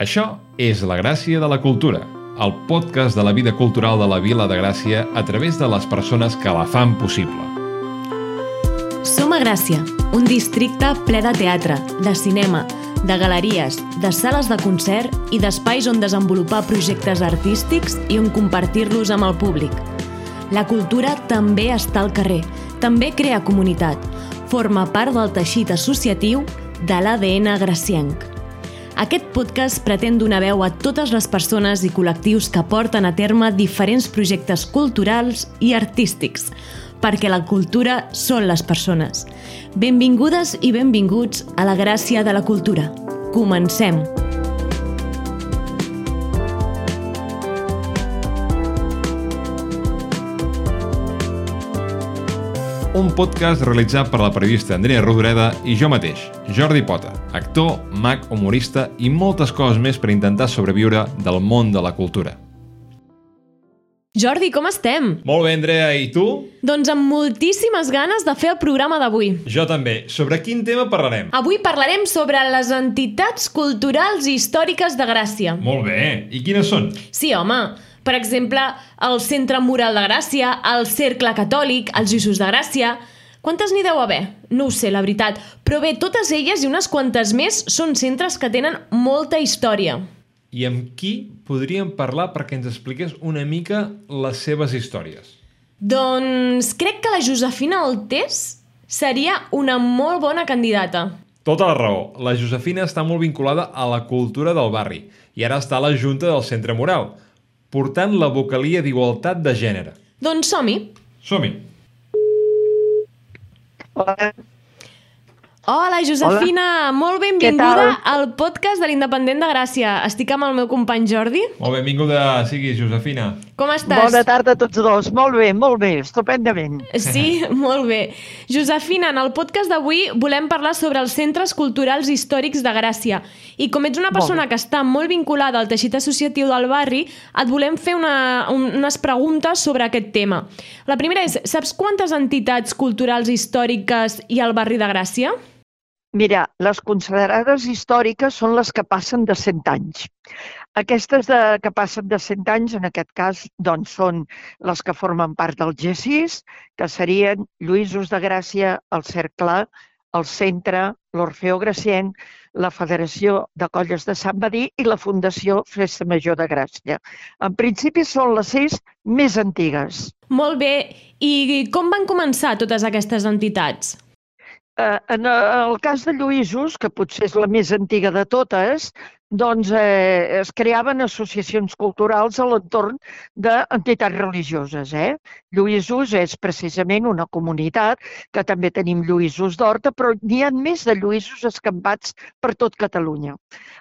Això 0.00 0.38
és 0.56 0.80
La 0.80 0.96
Gràcia 0.96 1.36
de 1.42 1.48
la 1.52 1.58
Cultura, 1.60 1.98
el 2.40 2.54
podcast 2.64 3.12
de 3.18 3.20
la 3.20 3.34
vida 3.36 3.52
cultural 3.52 3.98
de 4.00 4.06
la 4.08 4.16
Vila 4.24 4.46
de 4.48 4.56
Gràcia 4.56 5.02
a 5.12 5.22
través 5.28 5.58
de 5.60 5.68
les 5.68 5.84
persones 5.90 6.38
que 6.40 6.54
la 6.56 6.64
fan 6.64 6.94
possible. 6.96 7.42
Som 9.04 9.34
a 9.36 9.40
Gràcia, 9.42 9.82
un 10.16 10.24
districte 10.24 10.94
ple 11.04 11.20
de 11.20 11.34
teatre, 11.36 11.76
de 12.00 12.14
cinema, 12.16 12.64
de 13.04 13.18
galeries, 13.20 13.76
de 14.00 14.08
sales 14.08 14.48
de 14.48 14.56
concert 14.64 15.12
i 15.36 15.42
d'espais 15.44 15.84
on 15.92 16.00
desenvolupar 16.00 16.62
projectes 16.64 17.20
artístics 17.20 18.00
i 18.08 18.16
on 18.24 18.32
compartir-los 18.32 19.12
amb 19.12 19.28
el 19.28 19.36
públic. 19.36 19.76
La 20.48 20.64
cultura 20.64 21.12
també 21.28 21.68
està 21.76 22.06
al 22.06 22.14
carrer, 22.16 22.40
també 22.80 23.12
crea 23.12 23.44
comunitat, 23.44 24.00
forma 24.48 24.88
part 24.96 25.12
del 25.12 25.28
teixit 25.36 25.76
associatiu 25.76 26.46
de 26.88 27.04
l'ADN 27.04 27.52
gracienc. 27.60 28.29
Aquest 29.00 29.30
podcast 29.32 29.80
pretén 29.80 30.18
donar 30.20 30.42
veu 30.44 30.60
a 30.60 30.66
totes 30.84 31.08
les 31.14 31.24
persones 31.32 31.80
i 31.88 31.90
col·lectius 31.94 32.50
que 32.52 32.60
porten 32.68 33.08
a 33.08 33.14
terme 33.16 33.48
diferents 33.56 34.10
projectes 34.12 34.66
culturals 34.68 35.46
i 35.64 35.72
artístics, 35.72 36.50
perquè 37.00 37.32
la 37.32 37.40
cultura 37.48 38.02
són 38.12 38.44
les 38.50 38.60
persones. 38.60 39.24
Benvingudes 39.72 40.58
i 40.60 40.74
benvinguts 40.76 41.46
a 41.56 41.64
la 41.64 41.78
gràcia 41.80 42.26
de 42.28 42.36
la 42.36 42.44
cultura. 42.44 42.90
Comencem! 43.32 44.04
Un 52.90 53.06
podcast 53.14 53.62
realitzat 53.62 54.08
per 54.10 54.18
la 54.18 54.32
periodista 54.34 54.74
Andrea 54.74 54.98
Rodoreda 55.04 55.52
i 55.62 55.76
jo 55.78 55.86
mateix, 55.86 56.24
Jordi 56.56 56.80
Pota, 56.82 57.12
actor, 57.38 57.76
mag, 58.02 58.24
humorista 58.34 58.88
i 58.98 59.06
moltes 59.14 59.52
coses 59.54 59.78
més 59.78 59.94
per 59.94 60.10
intentar 60.10 60.48
sobreviure 60.50 61.04
del 61.22 61.38
món 61.38 61.70
de 61.70 61.78
la 61.84 61.92
cultura. 61.94 62.32
Jordi, 64.18 64.48
com 64.50 64.66
estem? 64.66 65.20
Molt 65.22 65.46
bé, 65.46 65.52
Andrea, 65.54 65.92
i 65.94 66.08
tu? 66.10 66.24
Doncs 66.66 66.90
amb 66.90 67.06
moltíssimes 67.06 67.92
ganes 67.94 68.26
de 68.26 68.34
fer 68.34 68.56
el 68.56 68.58
programa 68.58 68.98
d'avui. 68.98 69.28
Jo 69.46 69.68
també. 69.70 70.08
Sobre 70.10 70.40
quin 70.42 70.64
tema 70.66 70.88
parlarem? 70.90 71.28
Avui 71.30 71.60
parlarem 71.62 72.02
sobre 72.10 72.42
les 72.50 72.72
entitats 72.74 73.46
culturals 73.54 74.26
i 74.26 74.34
històriques 74.34 74.98
de 74.98 75.06
Gràcia. 75.06 75.54
Molt 75.62 75.86
bé. 75.86 76.26
I 76.26 76.42
quines 76.42 76.66
són? 76.66 76.90
Sí, 77.14 77.30
home. 77.38 77.60
Per 78.04 78.14
exemple, 78.16 78.60
el 79.06 79.20
Centre 79.20 79.60
Mural 79.60 79.96
de 79.98 80.04
Gràcia, 80.08 80.54
el 80.72 80.86
Cercle 80.88 81.34
Catòlic, 81.36 81.94
els 81.98 82.14
Lluços 82.14 82.42
de 82.42 82.52
Gràcia... 82.52 82.98
Quantes 83.40 83.70
n'hi 83.72 83.80
deu 83.80 83.96
haver? 83.96 84.18
No 84.52 84.66
ho 84.68 84.72
sé, 84.74 84.90
la 84.92 85.00
veritat. 85.00 85.38
Però 85.64 85.78
bé, 85.80 85.94
totes 85.96 86.28
elles 86.36 86.60
i 86.60 86.68
unes 86.68 86.90
quantes 86.92 87.30
més 87.32 87.62
són 87.72 87.94
centres 87.96 88.36
que 88.36 88.50
tenen 88.52 88.76
molta 88.92 89.40
història. 89.40 89.94
I 90.52 90.66
amb 90.68 90.90
qui 90.92 91.14
podríem 91.48 91.94
parlar 91.96 92.34
perquè 92.34 92.58
ens 92.58 92.68
expliqués 92.68 93.14
una 93.24 93.46
mica 93.48 93.86
les 94.12 94.42
seves 94.44 94.76
històries? 94.76 95.38
Doncs 95.80 96.74
crec 96.76 97.00
que 97.00 97.14
la 97.14 97.22
Josefina 97.24 97.80
Altés 97.80 98.60
seria 98.84 99.38
una 99.56 99.78
molt 99.80 100.20
bona 100.20 100.44
candidata. 100.44 101.06
Tota 101.46 101.70
la 101.70 101.78
raó. 101.78 102.10
La 102.20 102.34
Josefina 102.36 102.84
està 102.84 103.06
molt 103.08 103.24
vinculada 103.24 103.70
a 103.72 103.86
la 103.88 104.02
cultura 104.10 104.52
del 104.52 104.68
barri 104.74 105.06
i 105.32 105.48
ara 105.48 105.62
està 105.62 105.78
a 105.78 105.84
la 105.86 105.94
Junta 105.96 106.28
del 106.28 106.44
Centre 106.44 106.76
Mural, 106.76 107.14
portant 107.70 108.14
la 108.18 108.28
vocalia 108.34 108.82
d'igualtat 108.82 109.42
de 109.44 109.54
gènere. 109.54 109.94
Doncs 110.20 110.50
som-hi. 110.52 110.76
Som-hi. 111.24 111.54
Hola. 113.94 114.32
Hola, 115.70 116.00
Josefina! 116.02 116.88
Hola. 116.88 116.92
Molt 116.98 117.20
benvinguda 117.22 118.00
al 118.02 118.32
podcast 118.34 118.82
de 118.82 118.88
l'Independent 118.90 119.38
de 119.38 119.46
Gràcia. 119.52 119.92
Estic 120.02 120.32
amb 120.34 120.48
el 120.48 120.56
meu 120.56 120.66
company 120.66 121.04
Jordi. 121.06 121.44
Molt 121.60 121.76
benvinguda 121.76 122.40
siguis, 122.50 122.74
Josefina. 122.74 123.28
Com 123.54 123.70
estàs? 123.70 124.00
Bona 124.08 124.24
tarda 124.26 124.56
a 124.56 124.58
tots 124.58 124.80
dos. 124.82 125.10
Molt 125.14 125.36
bé, 125.38 125.52
molt 125.54 125.78
bé, 125.78 125.92
estupendament. 126.02 126.80
Sí, 126.98 127.44
molt 127.64 127.86
bé. 127.86 128.00
Josefina, 128.50 129.12
en 129.14 129.20
el 129.22 129.30
podcast 129.36 129.70
d'avui 129.70 130.08
volem 130.18 130.48
parlar 130.50 130.72
sobre 130.74 130.98
els 130.98 131.14
centres 131.14 131.54
culturals 131.54 132.10
històrics 132.10 132.64
de 132.66 132.72
Gràcia. 132.74 133.20
I 133.54 133.70
com 133.70 133.86
ets 133.86 134.02
una 134.02 134.10
persona 134.10 134.48
que 134.50 134.58
està 134.58 134.82
molt 134.82 135.12
vinculada 135.12 135.62
al 135.62 135.70
teixit 135.70 135.94
associatiu 136.00 136.50
del 136.50 136.66
barri, 136.72 137.04
et 137.04 137.52
volem 137.52 137.78
fer 137.78 137.94
una, 138.00 138.16
un, 138.50 138.66
unes 138.80 138.98
preguntes 138.98 139.62
sobre 139.62 139.86
aquest 139.86 140.10
tema. 140.18 140.42
La 140.90 140.98
primera 140.98 141.22
és, 141.22 141.38
saps 141.46 141.76
quantes 141.78 142.10
entitats 142.16 142.74
culturals 142.74 143.30
històriques 143.30 144.18
hi 144.26 144.42
ha 144.42 144.50
al 144.50 144.58
barri 144.58 144.82
de 144.82 144.90
Gràcia? 144.90 145.36
Mira, 146.18 146.40
les 146.58 146.80
considerades 146.82 147.64
històriques 147.70 148.38
són 148.42 148.56
les 148.58 148.72
que 148.74 148.82
passen 148.82 149.24
de 149.28 149.36
100 149.38 149.60
anys. 149.72 150.08
Aquestes 150.80 151.28
de, 151.30 151.38
que 151.62 151.70
passen 151.70 152.08
de 152.10 152.18
100 152.18 152.50
anys, 152.54 152.74
en 152.78 152.88
aquest 152.88 153.12
cas, 153.20 153.44
doncs, 153.68 153.92
són 154.00 154.24
les 154.70 154.82
que 154.82 154.96
formen 155.02 155.36
part 155.38 155.60
del 155.60 155.70
G6, 155.82 156.40
que 156.74 156.90
serien 156.90 157.46
Lluïsos 157.62 158.10
de 158.10 158.20
Gràcia, 158.26 158.74
el 158.90 159.06
Cercle, 159.06 159.60
el 160.18 160.26
Centre, 160.26 160.82
l'Orfeo 161.14 161.60
Gracienc, 161.62 162.18
la 162.58 162.72
Federació 162.74 163.46
de 163.54 163.70
Colles 163.70 164.08
de 164.10 164.18
Sant 164.18 164.42
Badí 164.42 164.66
i 164.74 164.90
la 164.90 164.98
Fundació 164.98 165.62
Festa 165.70 166.10
Major 166.10 166.42
de 166.42 166.50
Gràcia. 166.50 166.98
En 167.38 167.54
principi 167.54 168.02
són 168.02 168.34
les 168.34 168.50
sis 168.58 168.78
més 169.06 169.38
antigues. 169.38 170.08
Molt 170.28 170.58
bé. 170.58 170.74
I 171.22 171.66
com 171.70 171.94
van 171.94 172.10
començar 172.10 172.56
totes 172.58 172.82
aquestes 172.82 173.30
entitats? 173.30 173.94
Eh, 174.80 174.98
en 175.14 175.26
el 175.26 175.74
cas 175.84 176.04
de 176.08 176.12
Lluïsos, 176.16 176.76
que 176.82 176.90
potser 176.98 177.26
és 177.26 177.34
la 177.42 177.48
més 177.54 177.72
antiga 177.76 178.12
de 178.14 178.22
totes, 178.34 178.86
doncs 179.30 179.70
eh, 179.70 180.40
es 180.40 180.50
creaven 180.52 181.00
associacions 181.04 181.76
culturals 181.78 182.38
a 182.40 182.46
l'entorn 182.50 182.98
d'entitats 183.38 184.16
religioses. 184.16 184.92
Eh? 184.92 185.14
Lluïsos 185.54 186.14
és 186.18 186.34
precisament 186.36 187.06
una 187.06 187.26
comunitat 187.30 188.02
que 188.34 188.44
també 188.46 188.72
tenim 188.74 189.04
Lluïsos 189.06 189.56
d'Horta, 189.58 189.92
però 189.94 190.12
n'hi 190.20 190.42
ha 190.42 190.50
més 190.50 190.82
de 190.86 190.96
Lluïsos 190.98 191.44
escampats 191.46 192.14
per 192.42 192.54
tot 192.58 192.74
Catalunya. 192.80 193.36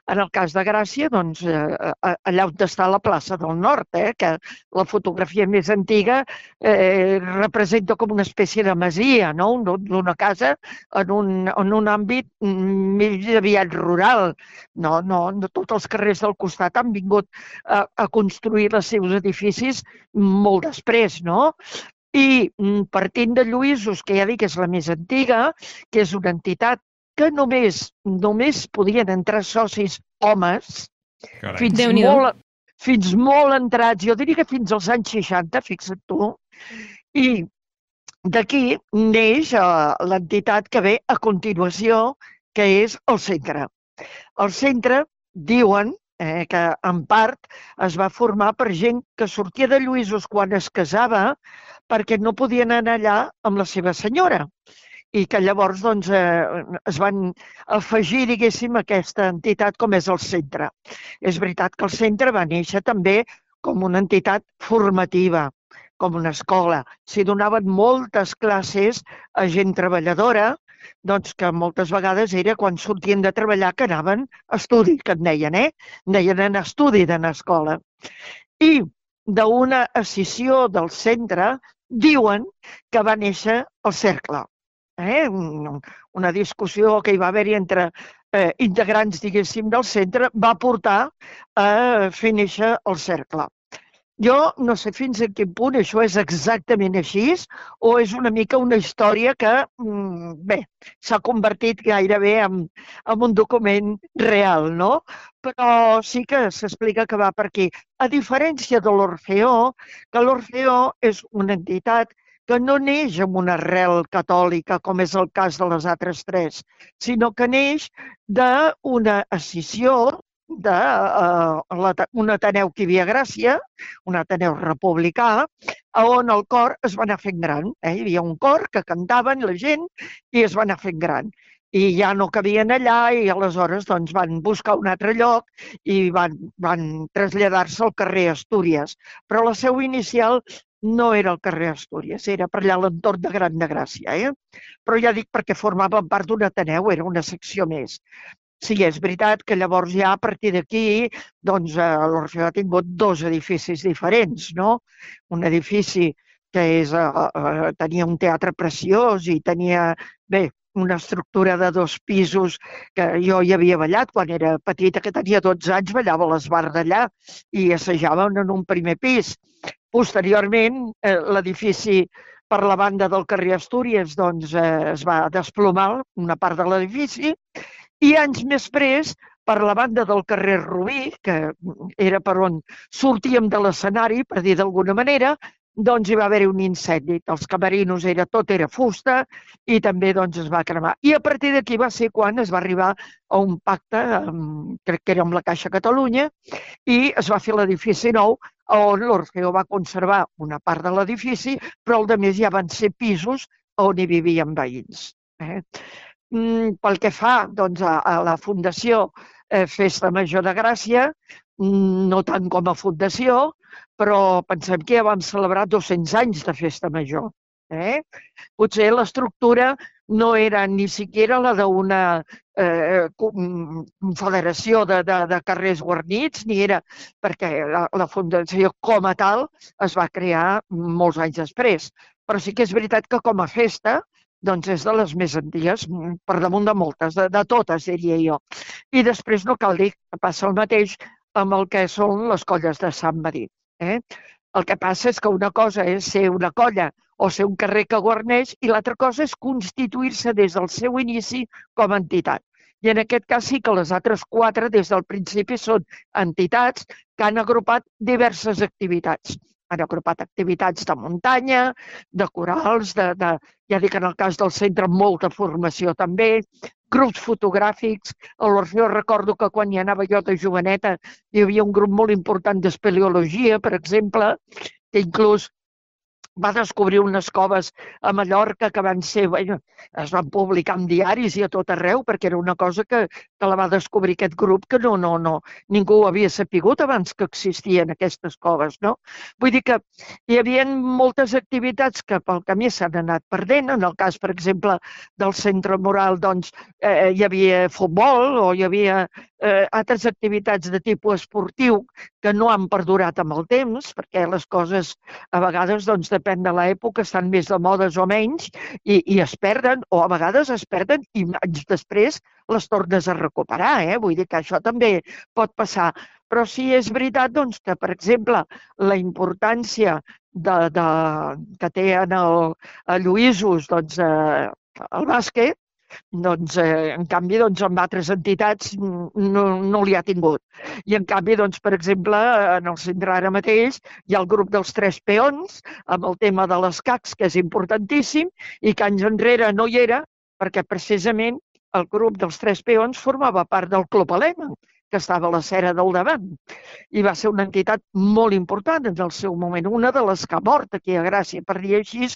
En 0.09 0.21
el 0.21 0.29
cas 0.33 0.53
de 0.53 0.63
Gràcia, 0.65 1.09
doncs, 1.09 1.41
eh, 1.41 1.93
allà 2.05 2.45
on 2.45 2.65
està 2.69 2.87
la 2.89 3.01
plaça 3.01 3.37
del 3.37 3.57
Nord, 3.57 3.89
eh, 3.97 4.13
que 4.17 4.35
la 4.77 4.85
fotografia 4.85 5.47
més 5.47 5.69
antiga 5.73 6.21
eh, 6.61 7.17
representa 7.41 7.97
com 7.97 8.13
una 8.13 8.25
espècie 8.27 8.63
de 8.63 8.75
masia, 8.75 9.33
no? 9.33 9.49
d'una 9.65 10.13
casa 10.15 10.55
en 11.01 11.11
un, 11.11 11.33
en 11.49 11.73
un 11.73 11.89
àmbit 11.89 12.29
més 12.41 13.25
aviat 13.35 13.73
rural. 13.73 14.33
No, 14.75 14.99
no, 15.01 15.38
no 15.41 15.49
tots 15.51 15.77
els 15.77 15.87
carrers 15.91 16.23
del 16.25 16.35
costat 16.43 16.77
han 16.79 16.91
vingut 16.95 17.27
a, 17.65 17.85
a 17.85 18.07
construir 18.07 18.69
els 18.73 18.91
seus 18.93 19.15
edificis 19.19 19.83
molt 20.13 20.67
després, 20.69 21.21
no? 21.25 21.53
I 22.15 22.49
partint 22.91 23.35
de 23.37 23.45
Lluïsos, 23.45 24.01
que 24.01 24.17
ja 24.17 24.25
dic 24.25 24.41
que 24.41 24.49
és 24.49 24.57
la 24.57 24.67
més 24.67 24.89
antiga, 24.89 25.41
que 25.93 26.01
és 26.01 26.13
una 26.17 26.33
entitat 26.33 26.81
que 27.19 27.29
només, 27.35 27.89
només 28.05 28.63
podien 28.73 29.11
entrar 29.13 29.43
socis 29.43 29.99
homes, 30.23 30.87
Carai. 31.41 31.57
fins 31.59 31.83
molt, 31.99 32.39
fins 32.79 33.13
molt 33.19 33.55
entrats, 33.57 34.05
jo 34.07 34.15
diria 34.15 34.39
que 34.39 34.47
fins 34.47 34.71
als 34.75 34.87
anys 34.93 35.11
60, 35.17 35.61
fixa't 35.67 36.01
tu, 36.07 36.31
i 37.13 37.43
d'aquí 38.35 38.77
neix 38.93 39.53
uh, 39.53 39.95
l'entitat 40.11 40.69
que 40.71 40.83
ve 40.85 40.95
a 41.07 41.17
continuació, 41.27 42.15
que 42.55 42.65
és 42.83 42.97
el 43.11 43.19
centre. 43.19 43.67
El 44.39 44.51
centre 44.55 45.03
diuen 45.33 45.93
eh, 46.19 46.45
que 46.49 46.63
en 46.91 47.05
part 47.05 47.49
es 47.87 47.97
va 47.99 48.09
formar 48.09 48.53
per 48.59 48.71
gent 48.81 49.01
que 49.17 49.27
sortia 49.27 49.69
de 49.71 49.79
Lluïsos 49.83 50.27
quan 50.27 50.53
es 50.53 50.69
casava 50.69 51.23
perquè 51.89 52.19
no 52.21 52.35
podien 52.37 52.71
anar 52.75 52.99
allà 52.99 53.17
amb 53.43 53.57
la 53.61 53.65
seva 53.65 53.93
senyora 53.93 54.45
i 55.11 55.25
que 55.25 55.41
llavors 55.41 55.81
doncs, 55.81 56.09
eh, 56.13 56.63
es 56.89 56.99
van 57.01 57.31
afegir, 57.77 58.25
diguéssim, 58.29 58.75
aquesta 58.77 59.29
entitat 59.33 59.77
com 59.81 59.95
és 59.97 60.07
el 60.07 60.19
centre. 60.21 60.69
És 61.21 61.39
veritat 61.41 61.75
que 61.75 61.87
el 61.87 61.95
centre 61.95 62.33
va 62.35 62.45
néixer 62.45 62.83
també 62.85 63.23
com 63.65 63.83
una 63.83 64.01
entitat 64.03 64.45
formativa, 64.61 65.49
com 65.97 66.15
una 66.15 66.33
escola. 66.35 66.83
S'hi 67.09 67.25
donaven 67.27 67.67
moltes 67.67 68.35
classes 68.35 69.01
a 69.33 69.47
gent 69.47 69.73
treballadora, 69.75 70.53
doncs 71.03 71.33
que 71.39 71.51
moltes 71.51 71.91
vegades 71.95 72.33
era 72.33 72.55
quan 72.55 72.77
sortien 72.77 73.21
de 73.25 73.33
treballar 73.35 73.73
que 73.75 73.87
anaven 73.87 74.27
a 74.47 74.59
estudi, 74.61 74.97
que 74.97 75.17
en 75.17 75.23
deien, 75.23 75.55
eh? 75.55 75.71
En 76.07 76.17
deien 76.19 76.55
a 76.55 76.63
estudi, 76.63 77.05
d'anar 77.05 77.33
a 77.33 77.37
escola. 77.37 77.79
I 78.59 78.81
d'una 79.25 79.83
escissió 79.95 80.67
del 80.67 80.89
centre 80.89 81.57
diuen 81.89 82.45
que 82.91 83.03
va 83.03 83.15
néixer 83.15 83.63
el 83.85 83.93
cercle. 83.93 84.45
Eh? 84.99 85.27
Una 85.29 86.31
discussió 86.35 86.99
que 87.01 87.13
hi 87.13 87.21
va 87.21 87.29
haver-hi 87.29 87.55
entre 87.55 87.89
eh, 88.33 88.51
integrants, 88.65 89.21
diguéssim, 89.23 89.69
del 89.69 89.85
centre 89.87 90.29
va 90.35 90.55
portar 90.55 90.99
a 91.55 92.09
fer 92.11 92.33
néixer 92.35 92.75
el 92.85 92.99
cercle. 92.99 93.47
Jo 94.25 94.35
no 94.67 94.73
sé 94.79 94.91
fins 94.95 95.21
a 95.23 95.27
quin 95.35 95.51
punt 95.57 95.77
això 95.79 96.01
és 96.03 96.15
exactament 96.19 96.97
així 96.99 97.21
o 97.89 97.93
és 98.03 98.13
una 98.19 98.31
mica 98.37 98.59
una 98.59 98.79
història 98.81 99.33
que, 99.43 99.53
mm, 99.83 100.33
bé, 100.49 100.57
s'ha 101.09 101.19
convertit 101.29 101.83
gairebé 101.85 102.33
en, 102.47 102.57
en 103.13 103.23
un 103.29 103.33
document 103.37 103.95
real, 104.23 104.69
no? 104.81 104.91
Però 105.47 105.69
sí 106.11 106.25
que 106.27 106.49
s'explica 106.51 107.07
que 107.07 107.21
va 107.23 107.31
per 107.31 107.47
aquí. 107.47 107.69
A 107.97 108.09
diferència 108.11 108.83
de 108.83 108.91
l'Orfeó, 108.91 109.53
que 110.11 110.25
l'Orfeó 110.25 110.79
és 111.11 111.23
una 111.31 111.55
entitat 111.55 112.11
que 112.49 112.59
no 112.59 112.75
neix 112.81 113.19
amb 113.23 113.35
una 113.39 113.55
arrel 113.55 114.03
catòlica, 114.15 114.79
com 114.85 114.99
és 115.05 115.15
el 115.21 115.27
cas 115.39 115.57
de 115.61 115.67
les 115.71 115.85
altres 115.85 116.25
tres, 116.25 116.63
sinó 117.07 117.31
que 117.31 117.47
neix 117.47 117.87
d'una 118.39 119.21
escissió 119.37 119.93
de 120.49 120.73
uh, 120.73 122.05
un 122.13 122.29
Ateneu 122.33 122.71
que 122.71 122.83
hi 122.83 122.87
havia 122.87 123.05
Gràcia, 123.09 123.57
un 124.05 124.17
Ateneu 124.19 124.55
republicà, 124.57 125.45
on 125.99 126.31
el 126.33 126.45
cor 126.49 126.75
es 126.83 126.97
va 126.97 127.05
anar 127.05 127.19
fent 127.21 127.39
gran. 127.43 127.69
Eh? 127.81 127.93
Hi 127.93 128.01
havia 128.05 128.25
un 128.25 128.35
cor 128.37 128.67
que 128.73 128.83
cantaven 128.83 129.45
la 129.45 129.55
gent 129.65 129.85
i 130.31 130.43
es 130.43 130.57
va 130.57 130.65
anar 130.65 130.79
fent 130.81 130.99
gran. 130.99 131.31
I 131.71 131.83
ja 131.99 132.15
no 132.17 132.31
cabien 132.33 132.71
allà 132.73 133.11
i 133.13 133.27
aleshores 133.29 133.85
doncs, 133.85 134.13
van 134.17 134.39
buscar 134.41 134.75
un 134.79 134.87
altre 134.89 135.13
lloc 135.13 135.45
i 135.85 136.09
van, 136.09 136.33
van 136.57 136.87
traslladar-se 137.13 137.83
al 137.85 137.93
carrer 137.93 138.29
Astúries. 138.31 138.97
Però 139.29 139.43
la 139.45 139.53
seu 139.53 139.77
inicial 139.85 140.41
no 140.81 141.13
era 141.13 141.31
el 141.31 141.39
carrer 141.39 141.73
Astúries, 141.73 142.27
era 142.27 142.47
per 142.47 142.61
allà 142.63 142.75
a 142.77 142.83
l'entorn 142.85 143.21
de 143.21 143.31
Gran 143.33 143.57
de 143.59 143.67
Gràcia. 143.67 144.15
Eh? 144.15 144.31
Però 144.83 144.97
ja 145.03 145.13
dic 145.13 145.29
perquè 145.31 145.55
formaven 145.55 146.07
part 146.07 146.27
d'un 146.27 146.43
Ateneu, 146.47 146.89
era 146.91 147.05
una 147.05 147.21
secció 147.21 147.67
més. 147.67 147.99
Sí, 148.59 148.75
és 148.83 148.97
veritat 148.99 149.43
que 149.47 149.55
llavors 149.55 149.93
ja 149.95 150.11
a 150.13 150.19
partir 150.19 150.51
d'aquí 150.51 151.07
doncs, 151.49 151.77
eh, 151.79 152.07
l'Orfeó 152.11 152.47
ha 152.49 152.55
tingut 152.55 152.87
dos 153.03 153.23
edificis 153.29 153.85
diferents, 153.87 154.49
no? 154.55 154.81
Un 155.31 155.45
edifici 155.47 156.09
que 156.51 156.65
és, 156.81 156.91
eh, 156.93 157.27
eh, 157.41 157.71
tenia 157.77 158.05
un 158.05 158.17
teatre 158.17 158.51
preciós 158.51 159.27
i 159.27 159.39
tenia, 159.39 159.95
bé, 160.27 160.49
una 160.75 160.95
estructura 160.95 161.55
de 161.57 161.71
dos 161.71 161.97
pisos 161.99 162.57
que 162.95 163.05
jo 163.23 163.41
hi 163.41 163.53
havia 163.53 163.77
ballat 163.77 164.11
quan 164.11 164.29
era 164.29 164.57
petita, 164.59 164.99
que 164.99 165.11
tenia 165.11 165.41
12 165.41 165.71
anys, 165.73 165.93
ballava 165.93 166.25
a 166.25 166.33
l'esbar 166.33 166.65
d'allà 166.73 167.07
i 167.51 167.71
assajàvem 167.73 168.37
en 168.43 168.51
un 168.51 168.65
primer 168.65 168.97
pis. 168.97 169.37
Posteriorment, 169.89 170.91
eh, 171.01 171.15
l'edifici 171.15 172.03
per 172.49 172.63
la 172.63 172.75
banda 172.75 173.07
del 173.07 173.25
carrer 173.25 173.55
Astúries 173.55 174.15
doncs, 174.17 174.53
eh, 174.53 174.91
es 174.93 175.05
va 175.05 175.29
desplomar 175.29 176.01
una 176.15 176.35
part 176.35 176.57
de 176.57 176.65
l'edifici 176.65 177.33
i 178.05 178.15
anys 178.19 178.43
més 178.47 178.69
pres, 178.71 179.15
per 179.49 179.57
la 179.65 179.73
banda 179.73 180.05
del 180.05 180.21
carrer 180.29 180.59
Rubí, 180.61 181.09
que 181.25 181.37
era 181.97 182.19
per 182.21 182.35
on 182.37 182.59
sortíem 182.93 183.49
de 183.49 183.61
l'escenari, 183.63 184.21
per 184.23 184.43
dir 184.45 184.55
d'alguna 184.59 184.93
manera, 184.93 185.33
doncs 185.89 186.09
hi 186.09 186.17
va 186.19 186.25
haver 186.27 186.43
un 186.49 186.59
incendi. 186.61 187.19
Els 187.33 187.47
camerinos 187.49 188.05
era 188.11 188.25
tot 188.25 188.51
era 188.51 188.67
fusta 188.67 189.23
i 189.65 189.79
també 189.81 190.11
doncs, 190.13 190.37
es 190.43 190.49
va 190.51 190.63
cremar. 190.67 190.95
I 191.01 191.15
a 191.15 191.21
partir 191.23 191.53
d'aquí 191.55 191.79
va 191.81 191.89
ser 191.89 192.11
quan 192.11 192.39
es 192.43 192.51
va 192.53 192.59
arribar 192.59 192.91
a 192.93 193.39
un 193.39 193.57
pacte, 193.63 194.01
amb, 194.19 194.77
crec 194.85 195.05
que 195.05 195.15
era 195.15 195.25
amb 195.25 195.37
la 195.37 195.43
Caixa 195.45 195.71
Catalunya, 195.73 196.29
i 196.85 197.13
es 197.17 197.31
va 197.31 197.39
fer 197.39 197.55
l'edifici 197.55 198.13
nou 198.15 198.37
on 198.75 199.01
l'Orfeo 199.01 199.53
va 199.55 199.65
conservar 199.65 200.25
una 200.37 200.59
part 200.59 200.85
de 200.85 200.91
l'edifici, 200.93 201.55
però 201.83 202.03
el 202.03 202.11
de 202.11 202.19
més 202.21 202.37
ja 202.37 202.51
van 202.53 202.69
ser 202.69 202.91
pisos 202.91 203.47
on 203.81 203.97
hi 203.97 204.05
vivien 204.05 204.53
veïns. 204.53 205.13
Eh? 205.39 205.63
Mm, 206.29 206.75
pel 206.81 206.99
que 207.01 207.09
fa 207.09 207.33
doncs, 207.59 207.81
a, 207.81 207.99
a 208.05 208.19
la 208.25 208.35
Fundació 208.37 209.07
eh, 209.49 209.65
Festa 209.65 210.11
Major 210.13 210.43
de 210.45 210.53
Gràcia, 210.53 211.07
mm, 211.57 212.09
no 212.11 212.21
tant 212.23 212.49
com 212.53 212.69
a 212.69 212.75
fundació, 212.77 213.39
però 213.97 214.41
pensem 214.45 214.83
que 214.85 214.99
ja 214.99 215.05
vam 215.07 215.23
celebrar 215.25 215.65
200 215.67 216.13
anys 216.21 216.45
de 216.45 216.53
Festa 216.53 216.91
Major. 216.93 217.31
Eh? 217.69 218.01
Potser 218.57 218.89
l'estructura 218.93 219.73
no 220.21 220.35
era 220.35 220.65
ni 220.67 220.87
siquiera 220.89 221.37
la 221.41 221.53
d'una 221.57 222.01
eh, 222.57 223.09
federació 224.21 224.85
de, 224.89 225.01
de, 225.05 225.17
de 225.29 225.41
carrers 225.45 225.81
guarnits, 225.85 226.45
ni 226.49 226.61
era 226.65 226.79
perquè 227.21 227.51
la, 227.69 227.83
la 227.93 228.07
fundació 228.09 228.71
com 228.81 229.05
a 229.05 229.13
tal 229.17 229.47
es 229.85 229.97
va 229.97 230.09
crear 230.09 230.61
molts 230.69 231.17
anys 231.17 231.41
després. 231.43 231.91
Però 232.25 232.41
sí 232.41 232.53
que 232.53 232.65
és 232.65 232.73
veritat 232.73 233.09
que 233.09 233.21
com 233.25 233.41
a 233.41 233.49
festa 233.49 233.99
doncs 234.45 234.69
és 234.71 234.85
de 234.87 234.93
les 234.95 235.13
més 235.19 235.35
antigues, 235.39 235.85
per 236.25 236.39
damunt 236.39 236.67
de 236.67 236.75
moltes, 236.81 237.15
de, 237.15 237.27
de 237.33 237.43
totes, 237.53 237.87
diria 237.91 238.17
jo. 238.21 238.39
I 238.95 239.03
després 239.03 239.45
no 239.45 239.57
cal 239.59 239.79
dir 239.81 239.91
que 239.91 240.19
passa 240.21 240.47
el 240.47 240.55
mateix 240.59 240.95
amb 241.41 241.55
el 241.57 241.67
que 241.73 241.85
són 241.91 242.27
les 242.31 242.45
colles 242.47 242.79
de 242.81 242.91
Sant 242.95 243.19
Madí. 243.25 243.45
Eh? 243.79 243.99
El 244.55 244.65
que 244.65 244.79
passa 244.79 245.09
és 245.11 245.19
que 245.19 245.31
una 245.31 245.51
cosa 245.51 245.85
és 245.85 246.07
ser 246.13 246.29
una 246.33 246.51
colla 246.51 246.89
o 247.19 247.29
ser 247.29 247.45
un 247.45 247.55
carrer 247.59 247.85
que 247.85 247.99
guarneix 248.05 248.55
i 248.63 248.71
l'altra 248.71 248.95
cosa 248.95 249.25
és 249.27 249.35
constituir-se 249.47 250.33
des 250.33 250.55
del 250.55 250.69
seu 250.71 250.99
inici 251.03 251.43
com 251.75 251.91
a 251.91 251.99
entitat. 251.99 252.41
I 252.81 252.93
en 252.93 253.01
aquest 253.03 253.25
cas 253.27 253.43
sí 253.51 253.59
que 253.59 253.75
les 253.75 253.91
altres 253.91 254.23
quatre 254.23 254.69
des 254.71 254.89
del 254.89 255.03
principi 255.03 255.57
són 255.59 255.83
entitats 256.15 256.87
que 256.87 257.27
han 257.27 257.37
agrupat 257.43 257.83
diverses 258.11 258.63
activitats 258.63 259.35
han 259.69 259.83
agrupat 259.85 260.21
activitats 260.25 260.85
de 260.89 260.95
muntanya, 260.97 261.61
de 262.11 262.27
corals, 262.33 262.93
de, 262.97 263.11
de, 263.19 263.31
ja 263.69 263.79
dic 263.83 263.95
en 263.99 264.09
el 264.09 264.15
cas 264.17 264.39
del 264.41 264.51
centre, 264.55 264.89
molta 264.89 265.29
formació 265.29 265.93
també, 265.97 266.31
grups 266.89 267.21
fotogràfics. 267.21 268.15
A 268.41 268.49
l'Orfeo 268.49 268.89
recordo 268.89 269.35
que 269.37 269.51
quan 269.53 269.71
hi 269.71 269.79
anava 269.83 270.07
jo 270.09 270.21
de 270.25 270.37
joveneta 270.37 270.95
hi 271.31 271.45
havia 271.45 271.63
un 271.63 271.71
grup 271.75 271.93
molt 272.01 272.15
important 272.15 272.61
d'espeleologia, 272.63 273.59
per 273.59 273.75
exemple, 273.77 274.35
que 274.91 275.05
inclús 275.05 275.49
va 276.37 276.51
descobrir 276.53 276.99
unes 277.01 277.29
coves 277.31 277.71
a 278.01 278.13
Mallorca 278.13 278.69
que 278.71 278.81
van 278.81 279.01
ser, 279.01 279.27
bueno, 279.27 279.59
es 280.03 280.11
van 280.11 280.29
publicar 280.29 280.77
en 280.79 280.87
diaris 280.87 281.35
i 281.37 281.43
a 281.43 281.49
tot 281.49 281.69
arreu, 281.73 282.03
perquè 282.07 282.29
era 282.29 282.37
una 282.37 282.55
cosa 282.55 282.85
que, 282.85 283.07
que 283.09 283.49
la 283.49 283.57
va 283.59 283.67
descobrir 283.71 284.15
aquest 284.17 284.35
grup 284.39 284.65
que 284.69 284.79
no, 284.79 284.95
no, 284.97 285.17
no, 285.19 285.39
ningú 285.69 286.01
havia 286.07 286.29
sapigut 286.29 286.81
abans 286.81 287.13
que 287.13 287.27
existien 287.27 287.91
aquestes 287.91 288.37
coves, 288.37 288.77
no? 288.81 288.95
Vull 289.39 289.53
dir 289.55 289.63
que 289.65 289.79
hi 290.27 290.39
havia 290.39 290.65
moltes 290.69 291.35
activitats 291.35 292.03
que 292.03 292.21
pel 292.23 292.43
camí 292.47 292.69
s'han 292.71 292.95
anat 293.03 293.25
perdent. 293.29 293.73
En 293.75 293.83
el 293.83 293.95
cas, 293.99 294.17
per 294.19 294.31
exemple, 294.31 294.77
del 295.17 295.33
centre 295.33 295.77
moral, 295.77 296.19
doncs, 296.19 296.53
eh, 296.81 297.11
hi 297.15 297.23
havia 297.25 297.67
futbol 297.73 298.39
o 298.43 298.53
hi 298.53 298.63
havia 298.67 299.03
eh, 299.39 299.65
altres 299.71 300.05
activitats 300.05 300.71
de 300.71 300.79
tipus 300.79 301.21
esportiu 301.21 301.83
que 302.21 302.33
no 302.33 302.49
han 302.51 302.67
perdurat 302.71 303.19
amb 303.21 303.35
el 303.37 303.45
temps, 303.51 303.91
perquè 303.95 304.25
les 304.29 304.45
coses 304.55 304.93
a 305.35 305.41
vegades, 305.43 305.87
doncs, 305.87 306.11
depèn 306.11 306.43
de 306.45 306.53
l'època, 306.55 307.05
estan 307.07 307.29
més 307.33 307.49
de 307.51 307.59
modes 307.63 307.97
o 307.97 308.05
menys 308.09 308.49
i, 308.83 308.99
i 308.99 309.19
es 309.23 309.35
perden, 309.39 309.83
o 309.89 310.03
a 310.03 310.09
vegades 310.11 310.51
es 310.55 310.65
perden 310.69 311.05
i 311.13 311.25
anys 311.43 311.65
després 311.69 312.19
les 312.51 312.67
tornes 312.67 313.07
a 313.07 313.17
recuperar. 313.17 313.75
Eh? 313.87 313.97
Vull 314.01 314.17
dir 314.19 314.27
que 314.27 314.41
això 314.41 314.61
també 314.63 314.99
pot 315.37 315.53
passar. 315.55 315.91
Però 316.29 316.43
sí 316.45 316.67
és 316.77 316.91
veritat 316.93 317.33
doncs, 317.33 317.57
que, 317.65 317.73
per 317.75 317.89
exemple, 317.95 318.43
la 318.77 318.97
importància 318.99 319.97
de, 320.33 320.57
de, 320.75 320.89
que 321.61 321.69
té 321.73 321.87
en 322.03 322.13
el, 322.13 322.53
a 322.85 322.99
Lluïsos 323.01 323.69
doncs, 323.71 323.97
eh, 323.97 324.49
el 324.91 325.09
bàsquet, 325.09 325.57
doncs, 326.25 326.57
eh, 326.61 326.93
en 326.95 327.05
canvi, 327.09 327.39
doncs, 327.41 327.63
amb 327.65 327.81
altres 327.83 328.11
entitats 328.13 328.75
no, 328.79 329.45
no 329.73 329.83
li 329.87 329.95
ha 329.97 330.03
tingut. 330.05 330.41
I, 330.85 330.95
en 330.99 331.07
canvi, 331.09 331.37
doncs, 331.39 331.59
per 331.63 331.73
exemple, 331.77 332.19
en 332.59 332.71
el 332.71 332.79
centre 332.81 333.15
ara 333.15 333.33
mateix 333.33 333.79
hi 334.07 334.15
ha 334.15 334.23
el 334.23 334.29
grup 334.35 334.53
dels 334.55 334.73
tres 334.75 335.01
peons 335.05 335.61
amb 335.85 336.07
el 336.09 336.17
tema 336.23 336.47
de 336.47 336.59
les 336.65 336.81
CACs, 336.81 337.15
que 337.15 337.29
és 337.29 337.37
importantíssim, 337.41 338.31
i 338.61 338.73
que 338.73 338.87
anys 338.87 339.05
enrere 339.09 339.53
no 339.53 339.67
hi 339.67 339.79
era, 339.83 340.03
perquè 340.39 340.63
precisament 340.63 341.39
el 341.77 341.85
grup 341.91 342.17
dels 342.17 342.39
tres 342.41 342.63
peons 342.65 342.97
formava 342.97 343.45
part 343.45 343.69
del 343.69 343.85
Club 343.93 344.11
Alemany, 344.15 344.55
que 344.89 344.97
estava 344.97 345.27
a 345.27 345.31
la 345.31 345.41
cera 345.45 345.73
del 345.77 345.91
davant. 345.93 346.25
I 346.89 347.03
va 347.05 347.13
ser 347.15 347.29
una 347.29 347.45
entitat 347.45 347.83
molt 347.93 348.33
important 348.33 348.89
en 348.89 349.01
el 349.05 349.11
seu 349.13 349.35
moment, 349.37 349.69
una 349.79 349.91
de 349.95 350.03
les 350.07 350.25
que 350.25 350.37
ha 350.37 350.41
mort 350.45 350.73
aquí 350.79 350.97
a 350.97 351.05
Gràcia, 351.05 351.45
per 351.45 351.59
dir 351.61 351.75
així, 351.79 352.09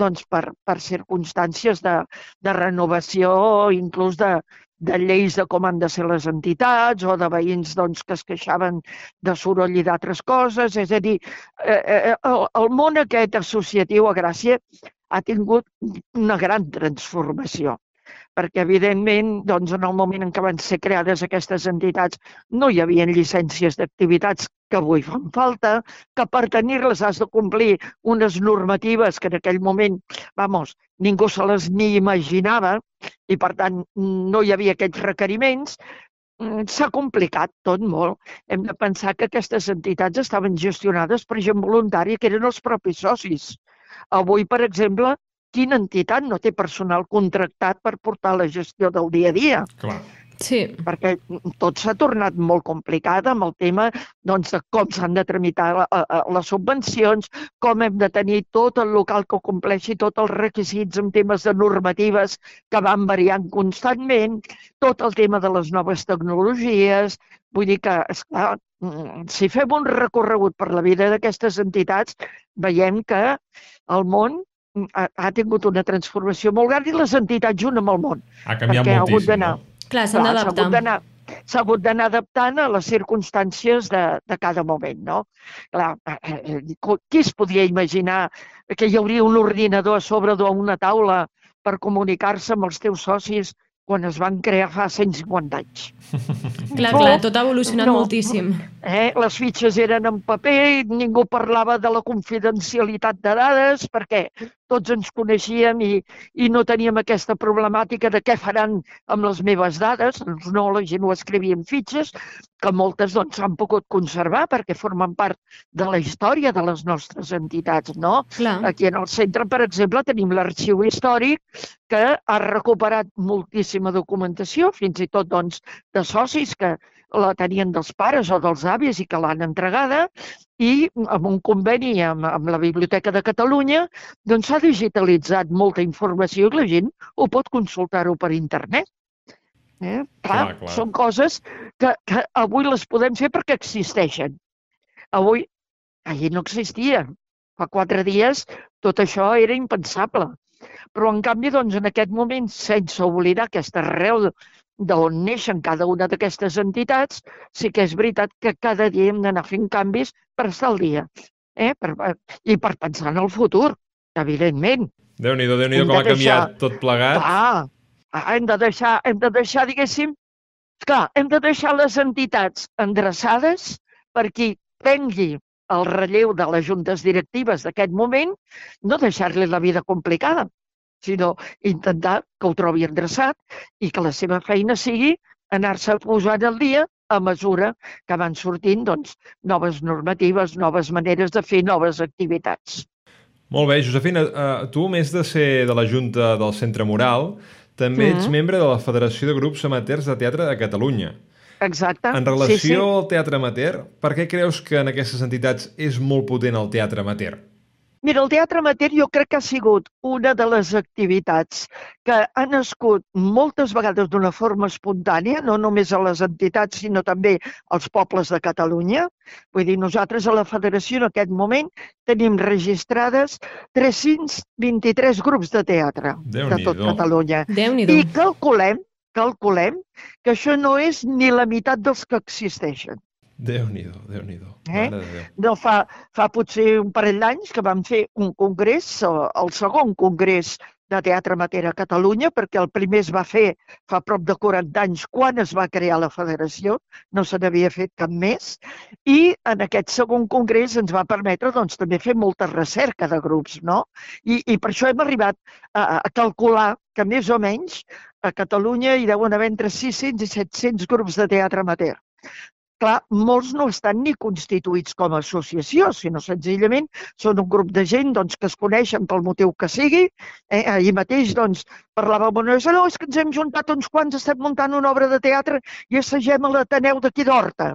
doncs 0.00 0.24
per, 0.30 0.44
per 0.64 0.78
circumstàncies 0.82 1.82
de, 1.84 1.96
de 2.44 2.54
renovació, 2.56 3.32
inclús 3.74 4.18
de, 4.20 4.30
de 4.78 4.98
lleis 5.00 5.36
de 5.36 5.46
com 5.52 5.64
han 5.64 5.78
de 5.80 5.88
ser 5.92 6.06
les 6.08 6.26
entitats 6.32 7.04
o 7.04 7.16
de 7.16 7.28
veïns 7.32 7.74
doncs, 7.78 8.02
que 8.04 8.16
es 8.18 8.24
queixaven 8.28 8.82
de 9.28 9.36
soroll 9.36 9.76
i 9.76 9.86
d'altres 9.86 10.22
coses. 10.22 10.76
És 10.76 10.92
a 10.92 11.00
dir, 11.00 11.16
eh, 11.64 11.80
eh, 11.80 12.14
el, 12.30 12.46
el 12.60 12.70
món 12.80 13.00
aquest 13.00 13.40
associatiu 13.40 14.08
a 14.08 14.14
Gràcia 14.20 14.60
ha 15.08 15.22
tingut 15.22 15.66
una 16.14 16.36
gran 16.36 16.70
transformació 16.70 17.78
perquè 18.36 18.62
evidentment 18.62 19.30
doncs, 19.48 19.72
en 19.72 19.84
el 19.88 19.94
moment 19.96 20.26
en 20.26 20.32
què 20.34 20.42
van 20.44 20.58
ser 20.62 20.78
creades 20.84 21.22
aquestes 21.24 21.64
entitats 21.70 22.20
no 22.60 22.68
hi 22.70 22.82
havia 22.84 23.06
llicències 23.08 23.78
d'activitats 23.80 24.50
que 24.70 24.78
avui 24.80 25.04
fan 25.06 25.28
falta, 25.34 25.72
que 26.16 26.26
per 26.30 26.46
tenir-les 26.52 27.02
has 27.06 27.20
de 27.22 27.28
complir 27.38 27.76
unes 28.14 28.40
normatives 28.40 29.20
que 29.20 29.30
en 29.30 29.38
aquell 29.38 29.60
moment, 29.60 30.00
vamos, 30.36 30.74
ningú 30.98 31.28
se 31.28 31.46
les 31.46 31.68
ni 31.70 31.94
imaginava 32.00 32.78
i 33.28 33.36
per 33.36 33.52
tant 33.60 33.84
no 34.32 34.42
hi 34.42 34.52
havia 34.54 34.74
aquests 34.76 35.04
requeriments 35.04 35.76
mm, 36.40 36.66
s'ha 36.72 36.90
complicat 36.94 37.52
tot 37.68 37.84
molt. 37.84 38.18
Hem 38.48 38.66
de 38.66 38.74
pensar 38.74 39.14
que 39.14 39.30
aquestes 39.30 39.70
entitats 39.72 40.24
estaven 40.24 40.58
gestionades 40.66 41.26
per 41.28 41.42
gent 41.48 41.62
voluntària 41.62 42.18
que 42.18 42.30
eren 42.32 42.48
els 42.50 42.60
propis 42.60 43.04
socis. 43.06 43.54
Avui, 44.10 44.44
per 44.44 44.62
exemple, 44.66 45.14
quina 45.56 45.78
entitat 45.80 46.26
no 46.26 46.38
té 46.42 46.52
personal 46.52 47.06
contractat 47.08 47.80
per 47.82 47.96
portar 48.02 48.36
la 48.36 48.48
gestió 48.58 48.90
del 48.92 49.10
dia 49.14 49.32
a 49.32 49.36
dia? 49.36 49.64
Clar. 49.80 50.00
Sí. 50.42 50.60
perquè 50.86 51.14
tot 51.62 51.78
s'ha 51.80 51.94
tornat 51.98 52.36
molt 52.36 52.64
complicat 52.68 53.26
amb 53.30 53.46
el 53.46 53.54
tema 53.58 53.88
doncs, 54.28 54.52
de 54.52 54.60
com 54.74 54.88
s'han 54.92 55.14
de 55.16 55.24
tramitar 55.24 55.68
la, 55.78 55.86
a, 55.90 56.22
les 56.36 56.50
subvencions, 56.52 57.28
com 57.62 57.82
hem 57.82 57.98
de 57.98 58.08
tenir 58.12 58.42
tot 58.52 58.78
el 58.82 58.92
local 58.94 59.26
que 59.26 59.40
compleixi 59.42 59.96
tots 59.96 60.20
els 60.22 60.30
requisits 60.34 60.98
en 61.02 61.10
temes 61.14 61.46
de 61.46 61.54
normatives 61.54 62.38
que 62.70 62.82
van 62.84 63.06
variant 63.06 63.48
constantment, 63.50 64.40
tot 64.80 65.00
el 65.02 65.14
tema 65.14 65.40
de 65.40 65.52
les 65.56 65.72
noves 65.72 66.04
tecnologies, 66.06 67.18
vull 67.56 67.66
dir 67.70 67.78
que, 67.80 67.96
esclar, 68.12 68.56
mm, 68.84 69.28
si 69.32 69.48
fem 69.48 69.72
un 69.72 69.86
recorregut 69.88 70.56
per 70.56 70.72
la 70.74 70.84
vida 70.84 71.08
d'aquestes 71.12 71.58
entitats, 71.62 72.16
veiem 72.56 73.02
que 73.04 73.22
el 73.88 74.04
món 74.04 74.42
ha, 74.92 75.06
ha 75.16 75.30
tingut 75.32 75.64
una 75.68 75.84
transformació 75.86 76.52
molt 76.52 76.72
gran 76.72 76.84
i 76.86 76.92
les 76.92 77.14
entitats 77.16 77.62
junt 77.62 77.80
amb 77.80 77.94
el 77.94 78.02
món. 78.02 78.22
Ha 78.44 78.58
canviat 78.60 78.84
perquè 78.84 78.96
ha 78.96 79.00
hagut 79.04 79.16
moltíssim, 79.16 79.32
d'anar- 79.32 79.56
no? 79.56 79.75
Clar, 79.92 80.06
s'han 80.10 80.26
d'adaptar. 80.26 80.98
S'ha 81.50 81.62
hagut 81.64 81.82
d'anar 81.82 82.06
adaptant 82.10 82.60
a 82.62 82.68
les 82.70 82.86
circumstàncies 82.86 83.88
de, 83.90 84.02
de 84.30 84.36
cada 84.38 84.62
moment, 84.66 85.00
no? 85.08 85.16
Clar, 85.74 85.88
eh, 86.12 86.36
eh, 86.56 86.60
qui 87.10 87.22
es 87.22 87.32
podia 87.34 87.64
imaginar 87.66 88.28
que 88.76 88.86
hi 88.86 88.98
hauria 89.00 89.24
un 89.26 89.38
ordinador 89.40 89.98
a 89.98 90.04
sobre 90.08 90.36
d'una 90.38 90.76
taula 90.78 91.24
per 91.66 91.80
comunicar-se 91.82 92.54
amb 92.54 92.68
els 92.68 92.78
teus 92.82 93.02
socis 93.08 93.52
quan 93.86 94.04
es 94.08 94.18
van 94.18 94.40
crear 94.42 94.66
fa 94.74 94.88
150 94.90 95.60
anys? 95.62 95.86
Clar, 96.76 96.92
clar, 96.92 97.16
tot 97.22 97.36
ha 97.38 97.42
evolucionat 97.46 97.88
no. 97.88 98.00
moltíssim. 98.00 98.50
Eh? 98.82 99.14
Les 99.16 99.38
fitxes 99.40 99.78
eren 99.80 100.06
en 100.10 100.18
paper, 100.26 100.84
ningú 100.90 101.24
parlava 101.30 101.78
de 101.82 101.90
la 101.90 102.02
confidencialitat 102.04 103.22
de 103.24 103.34
dades 103.38 103.86
perquè 103.90 104.26
tots 104.70 104.90
ens 104.92 105.12
coneixíem 105.14 105.80
i, 105.86 105.90
i 106.42 106.50
no 106.52 106.64
teníem 106.66 106.98
aquesta 107.00 107.36
problemàtica 107.38 108.10
de 108.12 108.20
què 108.26 108.36
faran 108.40 108.80
amb 109.06 109.28
les 109.28 109.42
meves 109.46 109.80
dades. 109.82 110.20
Doncs 110.26 110.50
no, 110.54 110.66
la 110.74 110.82
gent 110.86 111.06
ho 111.06 111.14
escrivia 111.14 111.56
en 111.56 111.64
fitxes, 111.66 112.12
que 112.62 112.72
moltes 112.72 113.14
doncs 113.16 113.38
s'han 113.38 113.56
pogut 113.58 113.86
conservar 113.92 114.46
perquè 114.50 114.76
formen 114.76 115.14
part 115.18 115.38
de 115.76 115.88
la 115.88 116.00
història 116.02 116.52
de 116.56 116.64
les 116.66 116.84
nostres 116.88 117.32
entitats, 117.36 117.96
no? 118.00 118.24
Clar. 118.36 118.58
Aquí 118.70 118.88
en 118.90 118.98
el 119.00 119.08
centre, 119.12 119.46
per 119.48 119.62
exemple, 119.66 120.02
tenim 120.06 120.34
l'arxiu 120.34 120.82
històric 120.86 121.66
que 121.90 122.02
ha 122.18 122.38
recuperat 122.42 123.08
moltíssima 123.16 123.92
documentació, 123.94 124.72
fins 124.74 125.00
i 125.00 125.08
tot 125.08 125.28
doncs, 125.30 125.62
de 125.94 126.02
socis 126.04 126.54
que 126.58 126.76
la 127.14 127.32
tenien 127.38 127.70
dels 127.72 127.92
pares 127.94 128.30
o 128.34 128.38
dels 128.42 128.64
avis 128.66 128.98
i 129.00 129.06
que 129.06 129.20
l'han 129.22 129.44
entregada, 129.46 130.06
i 130.58 130.88
amb 131.06 131.28
un 131.30 131.38
conveni 131.40 131.94
amb, 132.02 132.26
amb 132.26 132.50
la 132.50 132.58
Biblioteca 132.58 133.12
de 133.14 133.22
Catalunya 133.22 133.86
doncs 134.24 134.50
s'ha 134.50 134.60
digitalitzat 134.64 135.52
molta 135.62 135.84
informació 135.84 136.50
i 136.50 136.56
la 136.56 136.66
gent 136.70 136.90
ho 137.16 137.28
pot 137.28 137.50
consultar-ho 137.52 138.16
per 138.16 138.32
internet. 138.34 138.88
Eh? 139.80 140.02
Clar, 140.24 140.42
Clar, 140.46 140.56
clar. 140.58 140.72
són 140.72 140.92
coses 140.92 141.42
que, 141.78 141.92
que 142.08 142.24
avui 142.34 142.64
les 142.64 142.86
podem 142.88 143.14
fer 143.14 143.30
perquè 143.30 143.58
existeixen. 143.60 144.38
Avui, 145.12 145.44
ahir 146.08 146.32
no 146.32 146.42
existia. 146.42 147.04
Fa 147.56 147.68
quatre 147.72 148.02
dies 148.04 148.44
tot 148.84 149.00
això 149.04 149.30
era 149.40 149.56
impensable. 149.56 150.32
Però, 150.92 151.10
en 151.12 151.22
canvi, 151.22 151.50
doncs, 151.54 151.74
en 151.76 151.86
aquest 151.90 152.10
moment, 152.10 152.46
sense 152.52 153.02
oblidar 153.04 153.46
aquesta 153.50 153.82
arrel 153.82 154.30
d'on 154.78 155.22
neixen 155.24 155.62
cada 155.64 155.86
una 155.88 156.08
d'aquestes 156.08 156.58
entitats, 156.60 157.22
sí 157.56 157.70
que 157.72 157.84
és 157.88 157.94
veritat 157.96 158.30
que 158.40 158.54
cada 158.60 158.90
dia 158.92 159.10
hem 159.12 159.22
d'anar 159.24 159.44
fent 159.48 159.68
canvis 159.72 160.12
per 160.36 160.48
estar 160.50 160.68
al 160.72 160.78
dia. 160.82 161.06
Eh? 161.56 161.72
Per, 161.80 161.94
I 162.44 162.56
per 162.60 162.74
pensar 162.76 163.08
en 163.12 163.22
el 163.22 163.30
futur, 163.32 163.70
evidentment. 164.20 164.88
Déu-n'hi-do, 165.18 165.56
déu 165.56 165.68
nhi 165.72 165.80
Hem 165.80 165.88
com 165.88 165.94
de 165.94 165.98
ha 166.02 166.04
canviat 166.10 166.16
deixar- 166.18 166.58
tot 166.60 166.78
plegat. 166.80 167.16
Clar, 167.22 167.68
ah, 168.12 168.34
hem 168.34 168.46
de 168.46 168.58
deixar, 168.60 169.00
hem 169.04 169.18
de 169.18 169.30
deixar, 169.30 169.64
diguéssim, 169.66 170.12
clar, 170.86 171.06
hem 171.16 171.28
de 171.32 171.40
deixar 171.40 171.72
les 171.76 171.96
entitats 171.96 172.68
endreçades 172.78 173.78
per 174.12 174.30
qui 174.32 174.56
prengui 174.84 175.38
el 175.72 175.84
relleu 175.88 176.34
de 176.34 176.46
les 176.52 176.66
juntes 176.66 177.02
directives 177.02 177.64
d'aquest 177.66 177.92
moment, 177.92 178.34
no 178.82 178.98
deixar-li 178.98 179.46
la 179.46 179.60
vida 179.60 179.82
complicada, 179.82 180.46
sinó 181.02 181.34
intentar 181.62 182.22
que 182.40 182.48
ho 182.48 182.54
trobi 182.54 182.84
endreçat 182.86 183.36
i 183.80 183.90
que 183.90 184.04
la 184.04 184.12
seva 184.12 184.40
feina 184.40 184.76
sigui 184.76 185.16
anar-se 185.50 185.98
posant 186.02 186.42
al 186.44 186.58
dia 186.58 186.86
a 187.08 187.20
mesura 187.20 187.74
que 188.06 188.16
van 188.18 188.34
sortint 188.34 188.84
doncs, 188.84 189.14
noves 189.44 189.82
normatives, 189.82 190.56
noves 190.56 190.90
maneres 190.90 191.30
de 191.30 191.42
fer 191.42 191.62
noves 191.62 192.00
activitats. 192.00 192.84
Molt 193.48 193.68
bé, 193.70 193.82
Josefina, 193.82 194.24
eh, 194.26 194.66
tu, 194.74 194.86
a 194.86 194.90
més 194.90 195.12
de 195.14 195.22
ser 195.22 195.66
de 195.66 195.74
la 195.74 195.86
Junta 195.86 196.36
del 196.36 196.52
Centre 196.52 196.84
Moral, 196.84 197.36
també 197.76 198.10
ets 198.10 198.26
Mhm. 198.26 198.32
membre 198.32 198.58
de 198.58 198.64
la 198.66 198.80
Federació 198.80 199.28
de 199.28 199.34
Grups 199.34 199.64
Amateurs 199.64 200.06
de 200.06 200.16
Teatre 200.16 200.46
de 200.46 200.56
Catalunya. 200.58 201.14
Exacte. 201.60 202.12
En 202.12 202.26
relació 202.26 202.86
al 202.98 203.10
teatre 203.10 203.40
amateur, 203.40 203.82
per 204.00 204.14
què 204.18 204.28
creus 204.30 204.62
que 204.64 204.80
en 204.80 204.92
aquestes 204.92 205.22
entitats 205.24 205.70
és 205.76 206.00
molt 206.00 206.26
potent 206.28 206.58
el 206.58 206.72
teatre 206.72 207.04
amateur? 207.04 207.38
Mira, 208.06 208.20
el 208.22 208.28
teatre 208.30 208.60
amateur 208.60 208.92
jo 208.94 209.08
crec 209.10 209.32
que 209.32 209.38
ha 209.40 209.42
sigut 209.42 209.88
una 210.06 210.30
de 210.38 210.44
les 210.46 210.68
activitats 210.78 211.64
que 212.06 212.18
ha 212.22 212.44
nascut 212.46 213.02
moltes 213.18 213.72
vegades 213.74 214.06
d'una 214.12 214.30
forma 214.30 214.68
espontània, 214.70 215.40
no 215.42 215.56
només 215.58 215.90
a 215.90 215.98
les 216.04 216.22
entitats, 216.22 216.84
sinó 216.84 217.02
també 217.02 217.32
als 217.74 217.88
pobles 217.90 218.30
de 218.30 218.38
Catalunya. 218.44 219.08
Vull 219.56 219.66
dir, 219.66 219.78
nosaltres 219.82 220.28
a 220.28 220.36
la 220.38 220.44
federació 220.46 221.00
en 221.00 221.08
aquest 221.08 221.32
moment 221.34 221.72
tenim 222.06 222.38
registrades 222.38 223.40
323 223.74 225.24
grups 225.26 225.50
de 225.56 225.64
teatre 225.66 226.14
de 226.22 226.46
tot. 226.62 226.78
Catalunya. 226.86 227.42
I 227.50 228.04
calculem, 228.14 228.84
calculem 229.16 229.80
que 230.22 230.36
això 230.36 230.56
no 230.60 230.76
és 230.82 231.02
ni 231.08 231.32
la 231.32 231.48
meitat 231.48 231.82
dels 231.82 232.04
que 232.06 232.20
existeixen. 232.22 233.00
Déu-n'hi-do, 233.36 233.98
Déu-n'hi-do. 234.08 234.48
Eh? 234.70 234.86
De 234.92 235.00
Déu. 235.00 235.24
No 235.44 235.56
fa, 235.60 235.82
fa 236.16 236.30
potser 236.32 236.78
un 236.80 236.92
parell 236.92 237.20
d'anys 237.20 237.52
que 237.52 237.64
vam 237.64 237.82
fer 237.84 238.06
un 238.14 238.32
congrés, 238.32 238.88
el 239.04 239.52
segon 239.52 239.92
congrés 239.94 240.56
de 240.88 241.00
teatre 241.02 241.34
amateur 241.34 241.66
a 241.66 241.74
Catalunya, 241.76 242.30
perquè 242.30 242.60
el 242.62 242.70
primer 242.70 243.00
es 243.02 243.10
va 243.14 243.24
fer 243.26 243.56
fa 243.90 244.00
prop 244.00 244.22
de 244.24 244.36
40 244.38 244.84
anys 244.86 245.04
quan 245.10 245.42
es 245.42 245.52
va 245.58 245.66
crear 245.68 245.98
la 246.00 246.10
federació, 246.14 246.78
no 247.12 247.24
se 247.26 247.40
n'havia 247.42 247.72
fet 247.74 247.92
cap 247.98 248.12
més, 248.24 248.54
i 249.04 249.34
en 249.52 249.66
aquest 249.66 249.90
segon 249.92 250.28
congrés 250.30 250.78
ens 250.80 250.94
va 250.94 251.04
permetre 251.04 251.52
doncs, 251.52 251.76
també 251.76 251.98
fer 251.98 252.14
molta 252.14 252.48
recerca 252.52 253.10
de 253.10 253.20
grups, 253.20 253.60
no? 253.62 253.82
I, 254.24 254.40
i 254.46 254.58
per 254.62 254.72
això 254.72 254.88
hem 254.90 255.02
arribat 255.02 255.36
a, 255.74 255.98
a 255.98 256.10
calcular 256.14 256.76
que 256.96 257.08
més 257.14 257.30
o 257.30 257.38
menys 257.46 257.82
a 258.26 258.32
Catalunya 258.32 258.96
hi 258.96 259.08
deuen 259.12 259.36
haver 259.36 259.52
entre 259.52 259.72
600 259.78 260.26
i 260.26 260.32
700 260.34 260.90
grups 260.92 261.20
de 261.20 261.28
teatre 261.36 261.62
amateur 261.62 261.96
clar, 262.82 262.96
molts 263.28 263.52
no 263.56 263.66
estan 263.72 264.02
ni 264.04 264.12
constituïts 264.24 264.96
com 265.00 265.14
a 265.14 265.20
associació, 265.24 265.90
sinó 265.96 266.20
senzillament 266.22 266.88
són 267.22 267.40
un 267.42 267.48
grup 267.54 267.72
de 267.76 267.84
gent 267.92 268.12
doncs, 268.16 268.36
que 268.40 268.50
es 268.50 268.56
coneixen 268.64 269.06
pel 269.10 269.24
motiu 269.28 269.52
que 269.60 269.68
sigui. 269.72 270.04
Eh, 270.50 270.64
ahir 270.76 270.94
mateix 270.98 271.34
doncs, 271.38 271.64
parlava 271.96 272.30
amb 272.30 272.42
una 272.42 272.58
no, 272.76 272.86
és 272.86 272.98
que 272.98 273.08
ens 273.08 273.20
hem 273.22 273.32
juntat 273.38 273.72
uns 273.76 273.88
quants, 273.88 274.18
estem 274.20 274.42
muntant 274.42 274.76
una 274.80 274.92
obra 274.92 275.08
de 275.12 275.20
teatre 275.20 275.60
i 275.90 276.02
assagem 276.02 276.44
a 276.44 276.52
l'Ateneu 276.56 277.00
d'aquí 277.00 277.24
d'Horta. 277.24 277.74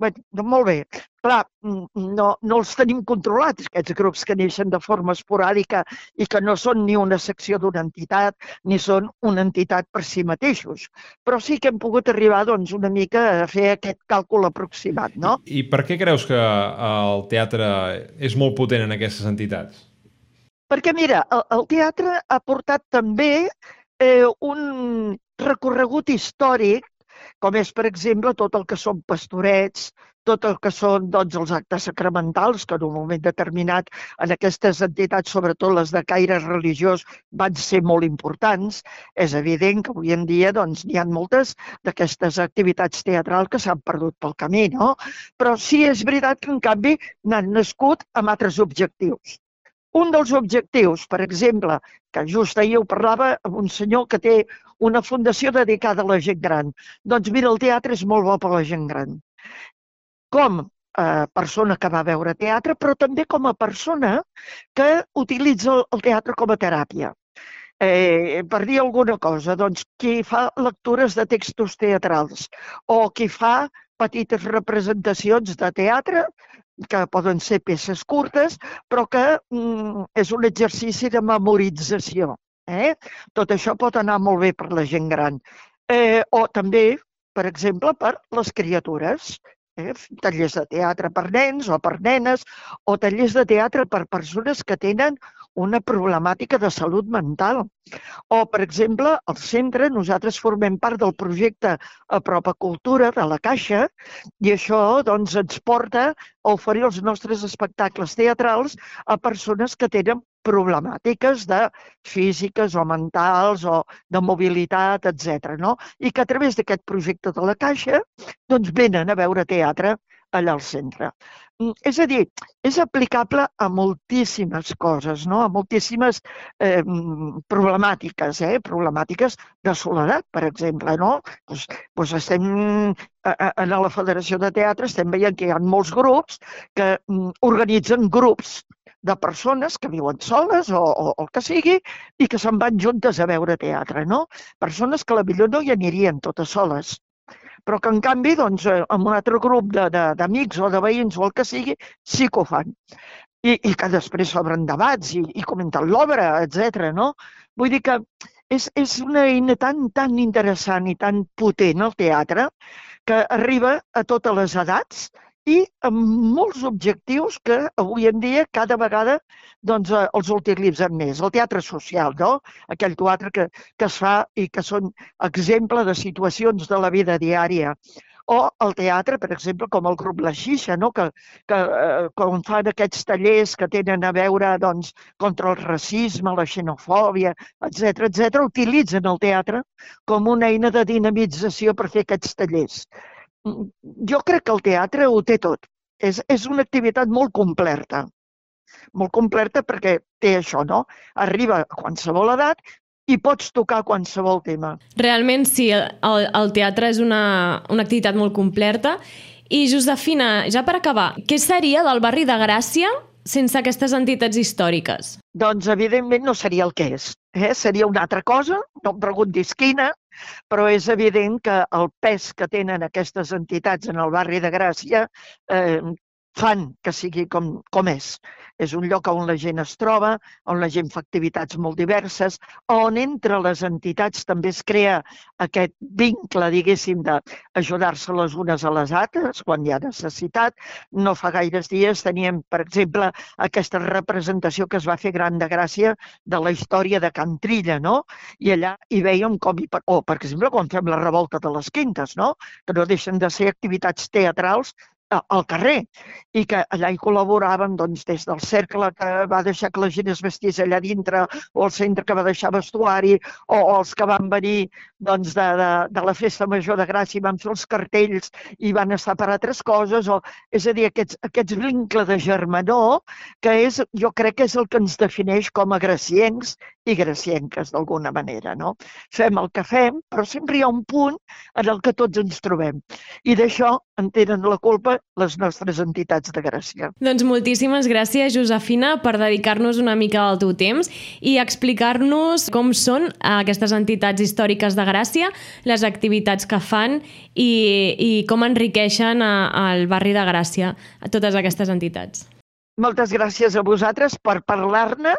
Bé, 0.00 0.14
doncs 0.32 0.50
molt 0.56 0.66
bé. 0.66 0.78
Clar, 1.20 1.44
mm, 1.62 2.14
no, 2.16 2.26
no 2.40 2.58
els 2.62 2.70
tenim 2.78 3.02
controlats, 3.04 3.66
aquests 3.68 3.92
grups 3.98 4.22
que 4.24 4.36
neixen 4.40 4.70
de 4.72 4.80
forma 4.80 5.12
esporàdica 5.12 5.82
i 6.16 6.24
que 6.24 6.40
no 6.40 6.54
són 6.56 6.86
ni 6.86 6.96
una 6.96 7.18
secció 7.20 7.58
d'una 7.60 7.82
entitat, 7.84 8.36
ni 8.64 8.78
són 8.80 9.10
una 9.28 9.44
entitat 9.44 9.88
per 9.92 10.02
si 10.06 10.24
mateixos. 10.24 10.86
Però 11.24 11.40
sí 11.44 11.58
que 11.60 11.68
hem 11.68 11.80
pogut 11.82 12.08
arribar 12.08 12.46
doncs, 12.48 12.72
una 12.72 12.88
mica 12.88 13.26
a 13.42 13.46
fer 13.50 13.74
aquest 13.74 14.00
càlcul 14.08 14.48
aproximat, 14.48 15.18
no? 15.20 15.36
I 15.44 15.66
per 15.68 15.84
què 15.84 16.00
creus 16.00 16.24
que 16.28 16.40
el 16.40 17.26
teatre 17.28 17.68
és 18.16 18.36
molt 18.40 18.56
potent 18.56 18.88
en 18.88 18.96
aquestes 18.96 19.28
entitats? 19.28 19.86
Perquè, 20.70 20.94
mira, 20.96 21.24
el, 21.34 21.44
el 21.58 21.66
teatre 21.68 22.20
ha 22.22 22.40
portat 22.40 22.86
també 22.94 23.34
eh, 23.44 24.24
un 24.40 25.18
recorregut 25.42 26.12
històric, 26.14 26.86
com 27.40 27.56
és, 27.60 27.72
per 27.76 27.84
exemple, 27.88 28.32
tot 28.38 28.54
el 28.56 28.64
que 28.68 28.78
són 28.80 29.02
pastorets, 29.08 29.90
tot 30.28 30.44
el 30.48 30.56
que 30.64 30.70
són 30.74 31.08
doncs, 31.14 31.36
els 31.40 31.52
actes 31.56 31.88
sacramentals, 31.88 32.66
que 32.68 32.76
en 32.78 32.86
un 32.88 32.94
moment 32.94 33.22
determinat 33.24 33.90
en 34.26 34.34
aquestes 34.36 34.82
entitats, 34.86 35.32
sobretot 35.36 35.74
les 35.76 35.92
de 35.96 36.02
caire 36.12 36.38
religiós, 36.44 37.04
van 37.42 37.54
ser 37.54 37.82
molt 37.92 38.04
importants. 38.08 38.82
És 39.26 39.34
evident 39.34 39.84
que 39.84 39.94
avui 39.94 40.12
en 40.16 40.26
dia 40.28 40.52
doncs, 40.52 40.84
n'hi 40.86 40.98
ha 41.00 41.06
moltes 41.18 41.54
d'aquestes 41.84 42.38
activitats 42.46 43.04
teatrals 43.10 43.52
que 43.52 43.62
s'han 43.66 43.80
perdut 43.80 44.16
pel 44.20 44.36
camí, 44.44 44.68
no? 44.74 44.94
Però 45.38 45.56
sí 45.68 45.84
és 45.88 46.04
veritat 46.04 46.40
que, 46.40 46.50
en 46.54 46.60
canvi, 46.60 46.96
n'han 47.24 47.52
nascut 47.56 48.04
amb 48.14 48.34
altres 48.36 48.58
objectius. 48.66 49.38
un 49.92 50.12
dels 50.14 50.32
objectius, 50.38 51.06
per 51.10 51.20
exemple, 51.24 51.78
que 52.14 52.22
just 52.32 52.58
ahir 52.58 52.78
ho 52.78 52.84
parlava 52.84 53.32
amb 53.48 53.56
un 53.62 53.68
senyor 53.76 54.06
que 54.12 54.20
té 54.26 54.34
una 54.90 55.02
fundació 55.02 55.50
dedicada 55.56 56.02
a 56.02 56.10
la 56.10 56.20
gent 56.26 56.40
gran. 56.44 56.70
Doncs 57.04 57.30
mira, 57.34 57.50
el 57.50 57.58
teatre 57.64 57.96
és 57.98 58.04
molt 58.12 58.24
bo 58.28 58.38
per 58.38 58.52
la 58.54 58.62
gent 58.70 58.86
gran. 58.92 59.18
Com 60.34 60.60
eh, 60.62 61.26
persona 61.34 61.76
que 61.76 61.90
va 61.92 62.02
veure 62.06 62.34
teatre, 62.34 62.76
però 62.76 62.94
també 62.98 63.26
com 63.26 63.46
a 63.46 63.54
persona 63.54 64.12
que 64.74 64.90
utilitza 65.24 65.80
el 65.82 66.04
teatre 66.06 66.36
com 66.38 66.52
a 66.54 66.58
teràpia. 66.64 67.14
Eh, 67.80 68.42
per 68.44 68.66
dir 68.68 68.80
alguna 68.80 69.16
cosa, 69.18 69.56
doncs 69.56 69.86
qui 69.98 70.20
fa 70.30 70.48
lectures 70.60 71.14
de 71.16 71.24
textos 71.26 71.78
teatrals 71.80 72.50
o 72.92 73.08
qui 73.08 73.28
fa 73.32 73.70
petites 74.00 74.44
representacions 74.44 75.56
de 75.56 75.70
teatre 75.78 76.26
que 76.88 77.00
poden 77.12 77.40
ser 77.40 77.60
peces 77.64 78.04
curtes, 78.04 78.58
però 78.88 79.06
que 79.08 79.24
mm, 79.36 80.06
és 80.22 80.32
un 80.36 80.44
exercici 80.48 81.10
de 81.12 81.20
memorització. 81.20 82.36
Eh? 82.68 82.94
Tot 83.36 83.52
això 83.56 83.74
pot 83.76 83.96
anar 83.96 84.18
molt 84.20 84.44
bé 84.44 84.52
per 84.56 84.70
la 84.72 84.84
gent 84.88 85.08
gran. 85.08 85.40
Eh, 85.90 86.22
o 86.30 86.46
també, 86.52 86.84
per 87.34 87.46
exemple, 87.48 87.94
per 87.94 88.14
les 88.36 88.52
criatures. 88.52 89.34
Eh? 89.80 89.94
Tallers 90.22 90.56
de 90.58 90.64
teatre 90.76 91.10
per 91.16 91.26
nens 91.34 91.68
o 91.68 91.78
per 91.82 91.96
nenes, 92.04 92.46
o 92.84 92.96
tallers 93.00 93.36
de 93.38 93.46
teatre 93.54 93.86
per 93.86 94.04
persones 94.06 94.64
que 94.66 94.78
tenen 94.80 95.18
una 95.54 95.80
problemàtica 95.80 96.58
de 96.58 96.70
salut 96.70 97.06
mental. 97.10 97.64
O, 98.30 98.44
per 98.46 98.60
exemple, 98.62 99.16
al 99.26 99.36
centre 99.36 99.88
nosaltres 99.90 100.38
formem 100.38 100.78
part 100.78 101.00
del 101.00 101.14
projecte 101.14 101.76
Apropa 102.08 102.54
Cultura 102.54 103.10
de 103.16 103.26
la 103.26 103.38
Caixa 103.38 103.88
i 104.40 104.52
això 104.54 105.02
doncs, 105.06 105.36
ens 105.36 105.58
porta 105.64 106.10
a 106.12 106.54
oferir 106.54 106.84
els 106.86 107.00
nostres 107.02 107.42
espectacles 107.44 108.14
teatrals 108.14 108.76
a 109.06 109.16
persones 109.18 109.76
que 109.76 109.88
tenen 109.88 110.22
problemàtiques 110.46 111.44
de 111.48 111.66
físiques 112.06 112.74
o 112.74 112.84
mentals 112.84 113.64
o 113.64 113.82
de 114.08 114.22
mobilitat, 114.24 115.10
etc. 115.10 115.56
No? 115.58 115.76
I 115.98 116.12
que 116.12 116.22
a 116.22 116.30
través 116.30 116.56
d'aquest 116.56 116.86
projecte 116.86 117.34
de 117.36 117.44
la 117.44 117.56
Caixa 117.56 118.00
doncs, 118.48 118.72
venen 118.72 119.10
a 119.10 119.18
veure 119.18 119.44
teatre 119.44 119.96
allà 120.38 120.56
al 120.56 120.62
centre. 120.64 121.10
Mm, 121.60 121.74
és 121.90 121.98
a 122.00 122.06
dir, 122.08 122.22
és 122.64 122.78
aplicable 122.80 123.44
a 123.64 123.66
moltíssimes 123.68 124.72
coses, 124.84 125.26
no? 125.28 125.42
a 125.44 125.48
moltíssimes 125.52 126.22
eh, 126.58 126.80
mm, 126.80 127.42
problemàtiques, 127.52 128.40
eh? 128.46 128.54
problemàtiques 128.64 129.36
de 129.68 129.74
soledat, 129.76 130.24
per 130.32 130.46
exemple. 130.48 130.96
No? 131.00 131.10
Pues, 131.44 131.66
pues 131.94 132.14
estem, 132.16 132.48
a, 133.24 133.34
a, 133.34 133.50
a 133.52 133.66
la 133.70 133.92
Federació 133.92 134.40
de 134.40 134.52
Teatre 134.56 134.88
estem 134.88 135.12
veient 135.12 135.36
que 135.36 135.50
hi 135.50 135.54
ha 135.54 135.60
molts 135.60 135.92
grups 135.92 136.40
que 136.78 136.94
mm, 136.96 137.36
organitzen 137.50 138.08
grups 138.08 138.60
de 139.02 139.16
persones 139.16 139.78
que 139.78 139.88
viuen 139.92 140.18
soles 140.20 140.70
o, 140.70 140.80
o, 140.80 141.12
el 141.22 141.28
que 141.34 141.44
sigui 141.44 141.76
i 142.20 142.28
que 142.28 142.40
se'n 142.40 142.58
van 142.60 142.80
juntes 142.80 143.20
a 143.20 143.28
veure 143.28 143.56
teatre, 143.60 144.04
no? 144.08 144.26
Persones 144.64 145.04
que 145.04 145.16
la 145.16 145.24
millor 145.28 145.52
no 145.52 145.62
hi 145.64 145.72
anirien 145.76 146.20
totes 146.24 146.56
soles, 146.56 146.98
però 147.64 147.78
que 147.82 147.92
en 147.94 148.00
canvi, 148.04 148.34
doncs, 148.38 148.66
eh, 148.66 148.82
amb 148.96 149.08
un 149.10 149.16
altre 149.16 149.40
grup 149.42 149.72
d'amics 149.74 150.60
o 150.60 150.70
de 150.72 150.82
veïns 150.84 151.18
o 151.18 151.26
el 151.28 151.34
que 151.36 151.46
sigui, 151.46 151.76
sí 152.02 152.28
que 152.28 152.42
ho 152.42 152.46
fan. 152.48 152.74
I, 153.40 153.54
i 153.70 153.72
que 153.72 153.88
després 153.88 154.34
s'obren 154.34 154.66
debats 154.68 155.14
i, 155.16 155.22
i 155.40 155.46
comenten 155.48 155.88
l'obra, 155.88 156.28
etc. 156.44 156.90
no? 156.96 157.14
Vull 157.56 157.72
dir 157.72 157.80
que 157.86 157.96
és, 158.52 158.68
és 158.76 158.98
una 159.04 159.24
eina 159.30 159.56
tan, 159.56 159.88
tan 159.96 160.18
interessant 160.18 160.88
i 160.90 160.96
tan 161.00 161.24
potent 161.42 161.86
el 161.86 161.96
teatre 161.96 162.50
que 163.08 163.22
arriba 163.38 163.78
a 163.96 164.04
totes 164.04 164.36
les 164.36 164.56
edats 164.64 165.06
i 165.48 165.60
amb 165.88 166.00
molts 166.36 166.64
objectius 166.68 167.38
que 167.48 167.56
avui 167.82 168.06
en 168.10 168.20
dia 168.20 168.44
cada 168.58 168.76
vegada 168.76 169.16
doncs, 169.62 169.90
eh, 169.90 170.06
els 170.18 170.30
utilitzem 170.36 170.92
més. 170.96 171.20
El 171.20 171.32
teatre 171.32 171.62
social, 171.64 172.14
no? 172.18 172.40
aquell 172.68 172.96
teatre 172.96 173.30
que, 173.30 173.48
que 173.78 173.88
es 173.88 173.96
fa 174.04 174.14
i 174.36 174.48
que 174.48 174.62
són 174.62 174.92
exemple 175.30 175.84
de 175.84 175.94
situacions 175.94 176.68
de 176.68 176.78
la 176.84 176.90
vida 176.90 177.18
diària. 177.18 177.74
O 178.30 178.38
el 178.62 178.74
teatre, 178.78 179.16
per 179.18 179.32
exemple, 179.34 179.66
com 179.74 179.88
el 179.90 179.96
grup 179.98 180.20
La 180.22 180.32
Xixa, 180.40 180.76
no? 180.76 180.92
que, 180.92 181.08
que 181.50 181.56
eh, 181.56 182.42
fan 182.46 182.68
aquests 182.70 183.04
tallers 183.08 183.56
que 183.56 183.68
tenen 183.68 184.04
a 184.04 184.12
veure 184.12 184.52
doncs, 184.62 184.92
contra 185.18 185.50
el 185.50 185.64
racisme, 185.64 186.36
la 186.36 186.46
xenofòbia, 186.46 187.34
etc 187.66 188.06
etc, 188.10 188.44
utilitzen 188.44 189.08
el 189.10 189.18
teatre 189.18 189.64
com 190.04 190.28
una 190.28 190.52
eina 190.52 190.70
de 190.70 190.84
dinamització 190.92 191.74
per 191.74 191.88
fer 191.88 192.06
aquests 192.06 192.36
tallers 192.36 192.84
jo 193.44 194.20
crec 194.26 194.44
que 194.44 194.54
el 194.54 194.62
teatre 194.64 195.08
ho 195.08 195.20
té 195.22 195.38
tot. 195.38 195.68
És, 196.00 196.22
és 196.32 196.46
una 196.48 196.64
activitat 196.64 197.10
molt 197.12 197.32
completa. 197.36 198.06
Molt 198.96 199.12
completa 199.12 199.62
perquè 199.66 199.98
té 200.22 200.36
això, 200.38 200.62
no? 200.64 200.84
Arriba 201.14 201.60
a 201.60 201.80
qualsevol 201.82 202.32
edat 202.36 202.62
i 203.10 203.18
pots 203.18 203.50
tocar 203.52 203.82
qualsevol 203.84 204.40
tema. 204.46 204.76
Realment 205.00 205.44
sí, 205.48 205.68
el, 205.74 206.26
el 206.30 206.52
teatre 206.56 206.90
és 206.92 207.00
una, 207.02 207.22
una 207.72 207.84
activitat 207.84 208.16
molt 208.16 208.34
completa. 208.36 208.96
I 209.50 209.64
Josefina, 209.70 210.46
ja 210.52 210.62
per 210.62 210.76
acabar, 210.78 211.12
què 211.26 211.40
seria 211.42 211.82
del 211.86 212.00
barri 212.00 212.24
de 212.28 212.36
Gràcia 212.38 212.90
sense 213.26 213.58
aquestes 213.58 213.92
entitats 213.96 214.38
històriques? 214.38 215.16
Doncs, 215.36 215.66
evidentment, 215.68 216.22
no 216.24 216.36
seria 216.38 216.68
el 216.68 216.72
que 216.72 216.92
és. 216.96 217.10
Eh? 217.34 217.50
Seria 217.58 217.88
una 217.90 218.04
altra 218.06 218.22
cosa, 218.22 218.60
no 218.84 218.94
em 218.94 219.02
preguntis 219.02 219.52
quina, 219.58 219.90
però 220.52 220.68
és 220.74 220.88
evident 220.94 221.38
que 221.44 221.56
el 221.80 221.90
pes 222.04 222.30
que 222.40 222.48
tenen 222.54 222.86
aquestes 222.86 223.32
entitats 223.36 223.92
en 223.92 224.00
el 224.04 224.14
barri 224.16 224.40
de 224.44 224.52
Gràcia 224.54 225.06
eh, 225.06 225.80
fan 226.36 226.70
que 226.82 226.92
sigui 226.94 227.26
com, 227.28 227.58
com 227.74 227.88
és. 227.90 228.14
És 228.60 228.74
un 228.76 228.84
lloc 228.88 229.08
on 229.08 229.24
la 229.28 229.36
gent 229.40 229.60
es 229.62 229.72
troba, 229.80 230.10
on 230.52 230.60
la 230.60 230.68
gent 230.68 230.90
fa 230.92 231.00
activitats 231.00 231.56
molt 231.56 231.78
diverses, 231.80 232.36
on 232.68 232.98
entre 233.00 233.38
les 233.40 233.62
entitats 233.64 234.26
també 234.28 234.52
es 234.52 234.60
crea 234.66 234.98
aquest 235.40 235.72
vincle, 235.80 236.50
diguéssim, 236.52 237.00
d'ajudar-se 237.06 238.16
les 238.18 238.36
unes 238.44 238.64
a 238.64 238.74
les 238.76 238.92
altres 238.92 239.40
quan 239.46 239.64
hi 239.64 239.72
ha 239.72 239.80
necessitat. 239.86 240.54
No 240.92 241.16
fa 241.16 241.32
gaires 241.38 241.72
dies 241.72 242.04
teníem, 242.04 242.42
per 242.52 242.60
exemple, 242.66 243.10
aquesta 243.48 243.80
representació 243.86 244.68
que 244.68 244.76
es 244.76 244.88
va 244.92 244.98
fer 245.00 245.14
gran 245.16 245.40
de 245.40 245.48
gràcia 245.48 245.96
de 246.24 246.44
la 246.44 246.52
història 246.52 247.00
de 247.00 247.12
Can 247.16 247.38
Trilla, 247.40 247.80
no? 247.80 248.02
I 248.38 248.52
allà 248.58 248.76
hi 248.90 249.00
veiem 249.08 249.38
com, 249.40 249.58
hi, 249.58 249.68
o 249.86 250.02
per 250.04 250.20
exemple, 250.20 250.52
quan 250.52 250.68
fem 250.68 250.92
la 250.92 251.00
revolta 251.00 251.40
de 251.40 251.56
les 251.56 251.72
quintes, 251.72 252.16
no? 252.20 252.34
Que 252.66 252.76
no 252.76 252.84
deixen 252.86 253.18
de 253.18 253.32
ser 253.32 253.48
activitats 253.48 254.12
teatrals 254.12 254.76
al 255.10 255.44
carrer 255.50 255.78
i 256.38 256.44
que 256.46 256.60
allà 256.70 256.90
hi 256.92 256.98
col·laboraven 257.02 257.74
doncs, 257.78 258.04
des 258.06 258.26
del 258.28 258.40
cercle 258.44 258.90
que 258.94 259.08
va 259.30 259.42
deixar 259.46 259.70
que 259.74 259.82
la 259.82 259.90
gent 259.90 260.10
es 260.12 260.22
vestís 260.22 260.60
allà 260.62 260.78
dintre 260.80 261.24
o 261.52 261.64
el 261.66 261.72
centre 261.74 262.04
que 262.06 262.14
va 262.14 262.26
deixar 262.26 262.52
vestuari 262.54 263.16
o, 263.16 263.56
o 263.56 263.78
els 263.78 263.94
que 263.98 264.06
van 264.06 264.30
venir 264.30 264.68
doncs, 264.98 265.34
de, 265.34 265.46
de, 265.60 265.70
de 265.90 266.04
la 266.06 266.14
festa 266.14 266.46
major 266.46 266.78
de 266.78 266.86
Gràcia 266.86 267.18
i 267.18 267.24
van 267.24 267.40
fer 267.42 267.50
els 267.54 267.66
cartells 267.66 268.30
i 268.58 268.72
van 268.76 268.94
estar 268.94 269.16
per 269.18 269.30
altres 269.32 269.62
coses. 269.66 270.08
O, 270.08 270.20
és 270.54 270.68
a 270.70 270.74
dir, 270.76 270.86
aquests, 270.90 271.18
aquests 271.26 271.58
vincles 271.58 272.08
de 272.10 272.18
germanor 272.22 273.00
que 273.42 273.56
és, 273.66 273.80
jo 273.98 274.12
crec 274.14 274.40
que 274.40 274.48
és 274.50 274.56
el 274.60 274.68
que 274.70 274.78
ens 274.82 274.98
defineix 275.00 275.50
com 275.50 275.74
a 275.74 275.80
graciencs 275.82 276.56
i 276.88 276.96
gracienques 276.96 277.72
d'alguna 277.74 278.12
manera. 278.14 278.54
No? 278.58 278.74
Fem 279.14 279.38
el 279.40 279.50
que 279.54 279.64
fem, 279.66 280.00
però 280.10 280.24
sempre 280.28 280.58
hi 280.58 280.64
ha 280.64 280.70
un 280.72 280.84
punt 280.84 281.18
en 281.60 281.68
el 281.74 281.80
que 281.84 281.96
tots 281.96 282.22
ens 282.22 282.40
trobem. 282.44 282.80
I 283.24 283.36
d'això 283.38 283.76
en 284.00 284.10
tenen 284.14 284.44
la 284.48 284.58
culpa 284.58 284.96
les 285.20 285.36
nostres 285.40 285.80
entitats 285.82 286.32
de 286.32 286.42
Gràcia. 286.44 286.90
Doncs 287.04 287.24
moltíssimes 287.26 287.88
gràcies, 287.90 288.34
Josefina, 288.34 288.96
per 289.04 289.16
dedicar-nos 289.20 289.80
una 289.82 289.94
mica 289.98 290.24
del 290.30 290.40
teu 290.42 290.54
temps 290.56 290.90
i 291.20 291.36
explicar-nos 291.42 292.48
com 292.54 292.74
són 292.76 293.10
aquestes 293.20 293.76
entitats 293.76 294.24
històriques 294.24 294.76
de 294.78 294.88
Gràcia, 294.88 295.30
les 295.68 295.84
activitats 295.86 296.48
que 296.48 296.60
fan 296.60 297.00
i, 297.34 297.50
i 297.94 298.12
com 298.30 298.44
enriqueixen 298.48 299.22
al 299.22 299.86
barri 299.90 300.16
de 300.16 300.26
Gràcia 300.32 300.74
a 301.00 301.12
totes 301.12 301.36
aquestes 301.38 301.72
entitats. 301.72 302.28
Moltes 302.80 303.12
gràcies 303.12 303.56
a 303.58 303.62
vosaltres 303.66 304.16
per 304.24 304.38
parlar-ne, 304.48 305.12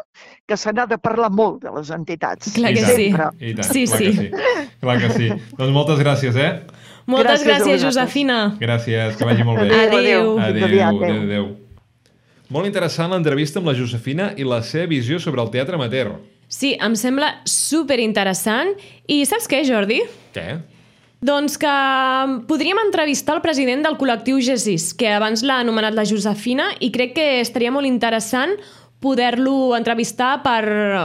que 0.48 0.56
se 0.58 0.72
n'ha 0.74 0.86
de 0.90 0.98
parlar 0.98 1.30
molt 1.30 1.62
de 1.62 1.70
les 1.76 1.92
entitats. 1.94 2.50
Clar 2.56 2.72
que 2.74 2.86
sí. 2.88 3.08
I 3.12 3.54
tant, 3.54 3.68
sí, 3.68 3.84
clar 3.86 4.00
sí. 4.00 4.08
Que 4.10 4.12
sí. 4.18 4.70
Clar 4.82 4.96
que 4.98 5.10
sí. 5.14 5.28
Doncs 5.58 5.74
moltes 5.74 6.02
gràcies, 6.02 6.38
eh? 6.38 6.52
Moltes 7.06 7.42
gràcies, 7.42 7.66
gràcies 7.66 7.84
Josefina. 7.86 8.38
Gràcies, 8.60 9.14
que 9.18 9.28
vagi 9.28 9.46
molt 9.46 9.62
bé. 9.62 9.70
Adéu. 9.70 10.34
Adéu, 10.38 10.66
adéu. 10.66 10.88
adéu, 10.90 11.22
adéu. 11.22 11.48
Molt 12.52 12.68
interessant 12.68 13.14
l'entrevista 13.14 13.62
amb 13.62 13.70
la 13.70 13.76
Josefina 13.78 14.32
i 14.36 14.44
la 14.44 14.60
seva 14.66 14.90
visió 14.90 15.22
sobre 15.22 15.40
el 15.40 15.50
teatre 15.54 15.78
amateur. 15.78 16.16
Sí, 16.52 16.74
em 16.84 16.92
sembla 16.98 17.30
super 17.48 17.96
interessant. 18.02 18.74
I 19.08 19.22
saps 19.24 19.48
què, 19.48 19.62
Jordi? 19.64 20.02
Què? 20.34 20.48
Doncs 21.22 21.54
que 21.54 21.72
podríem 22.50 22.80
entrevistar 22.82 23.36
el 23.36 23.42
president 23.44 23.84
del 23.86 23.94
col·lectiu 23.94 24.40
Gesís, 24.42 24.88
que 24.98 25.06
abans 25.14 25.44
l'ha 25.46 25.60
anomenat 25.62 25.94
la 25.94 26.02
Josefina, 26.02 26.72
i 26.82 26.88
crec 26.90 27.12
que 27.14 27.26
estaria 27.38 27.70
molt 27.70 27.86
interessant 27.86 28.56
poder-lo 29.02 29.76
entrevistar 29.76 30.40
per, 30.42 30.64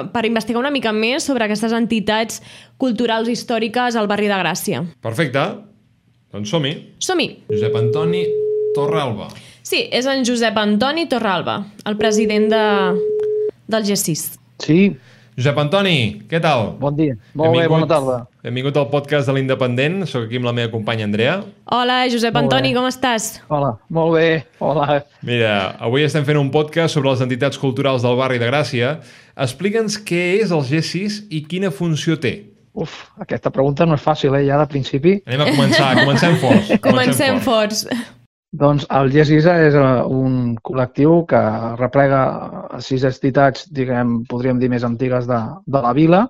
per 0.09 0.23
investigar 0.25 0.63
una 0.63 0.71
mica 0.73 0.89
més 0.89 1.25
sobre 1.29 1.45
aquestes 1.45 1.73
entitats 1.73 2.41
culturals 2.81 3.29
històriques 3.29 3.93
al 3.93 4.09
barri 4.09 4.29
de 4.29 4.39
Gràcia. 4.41 4.81
Perfecte. 5.05 5.43
Doncs 6.33 6.49
som-hi. 6.49 6.73
Som-hi. 6.97 7.27
Josep 7.53 7.77
Antoni 7.77 8.23
Torralba. 8.73 9.29
Sí, 9.61 9.83
és 9.93 10.09
en 10.09 10.25
Josep 10.25 10.57
Antoni 10.57 11.05
Torralba, 11.11 11.59
el 11.85 11.97
president 12.01 12.49
de, 12.49 12.63
del 13.69 13.85
G6. 13.85 14.25
Sí, 14.65 14.79
Josep 15.37 15.61
Antoni, 15.61 16.25
què 16.25 16.41
tal? 16.41 16.71
bon 16.81 16.97
dia. 16.97 17.13
Molt 17.37 17.53
bé, 17.53 17.67
bona 17.69 17.85
tarda. 17.85 18.23
Benvingut 18.47 18.77
al 18.79 18.85
podcast 18.87 19.27
de 19.27 19.33
l'Independent. 19.35 20.05
Sóc 20.07 20.23
aquí 20.23 20.37
amb 20.39 20.47
la 20.47 20.53
meva 20.55 20.69
companya 20.71 21.03
Andrea. 21.03 21.33
Hola, 21.75 21.97
Josep 22.07 22.31
Molt 22.31 22.45
Antoni, 22.45 22.69
bé. 22.71 22.77
com 22.77 22.85
estàs? 22.87 23.41
Hola, 23.51 23.73
molt 23.91 24.13
bé, 24.15 24.45
hola. 24.63 25.01
Mira, 25.27 25.73
avui 25.83 26.05
estem 26.07 26.23
fent 26.23 26.39
un 26.39 26.47
podcast 26.53 26.95
sobre 26.95 27.11
les 27.11 27.25
entitats 27.25 27.59
culturals 27.59 28.05
del 28.07 28.15
barri 28.15 28.39
de 28.39 28.47
Gràcia. 28.47 28.93
Explica'ns 29.35 29.99
què 29.99 30.21
és 30.37 30.55
el 30.55 30.63
G6 30.63 31.25
i 31.27 31.43
quina 31.43 31.73
funció 31.75 32.15
té. 32.23 32.37
Uf, 32.71 32.95
aquesta 33.19 33.51
pregunta 33.51 33.83
no 33.83 33.99
és 33.99 34.07
fàcil, 34.07 34.39
eh, 34.39 34.45
ja 34.47 34.61
de 34.63 34.69
principi. 34.71 35.17
Anem 35.27 35.43
a 35.43 35.51
començar, 35.51 35.91
comencem 36.05 36.39
forts. 36.45 36.71
Comencem 36.87 37.43
forts. 37.43 37.83
Doncs 38.55 38.87
el 38.95 39.11
GESISA 39.11 39.59
és 39.67 39.75
eh, 39.75 39.85
un 40.07 40.55
col·lectiu 40.63 41.25
que 41.27 41.43
replega 41.83 42.23
sis 42.79 43.03
entitats, 43.03 43.67
diguem, 43.75 44.21
podríem 44.31 44.63
dir 44.63 44.71
més 44.71 44.87
antigues 44.87 45.27
de, 45.27 45.43
de 45.67 45.83
la 45.83 45.91
vila, 45.91 46.29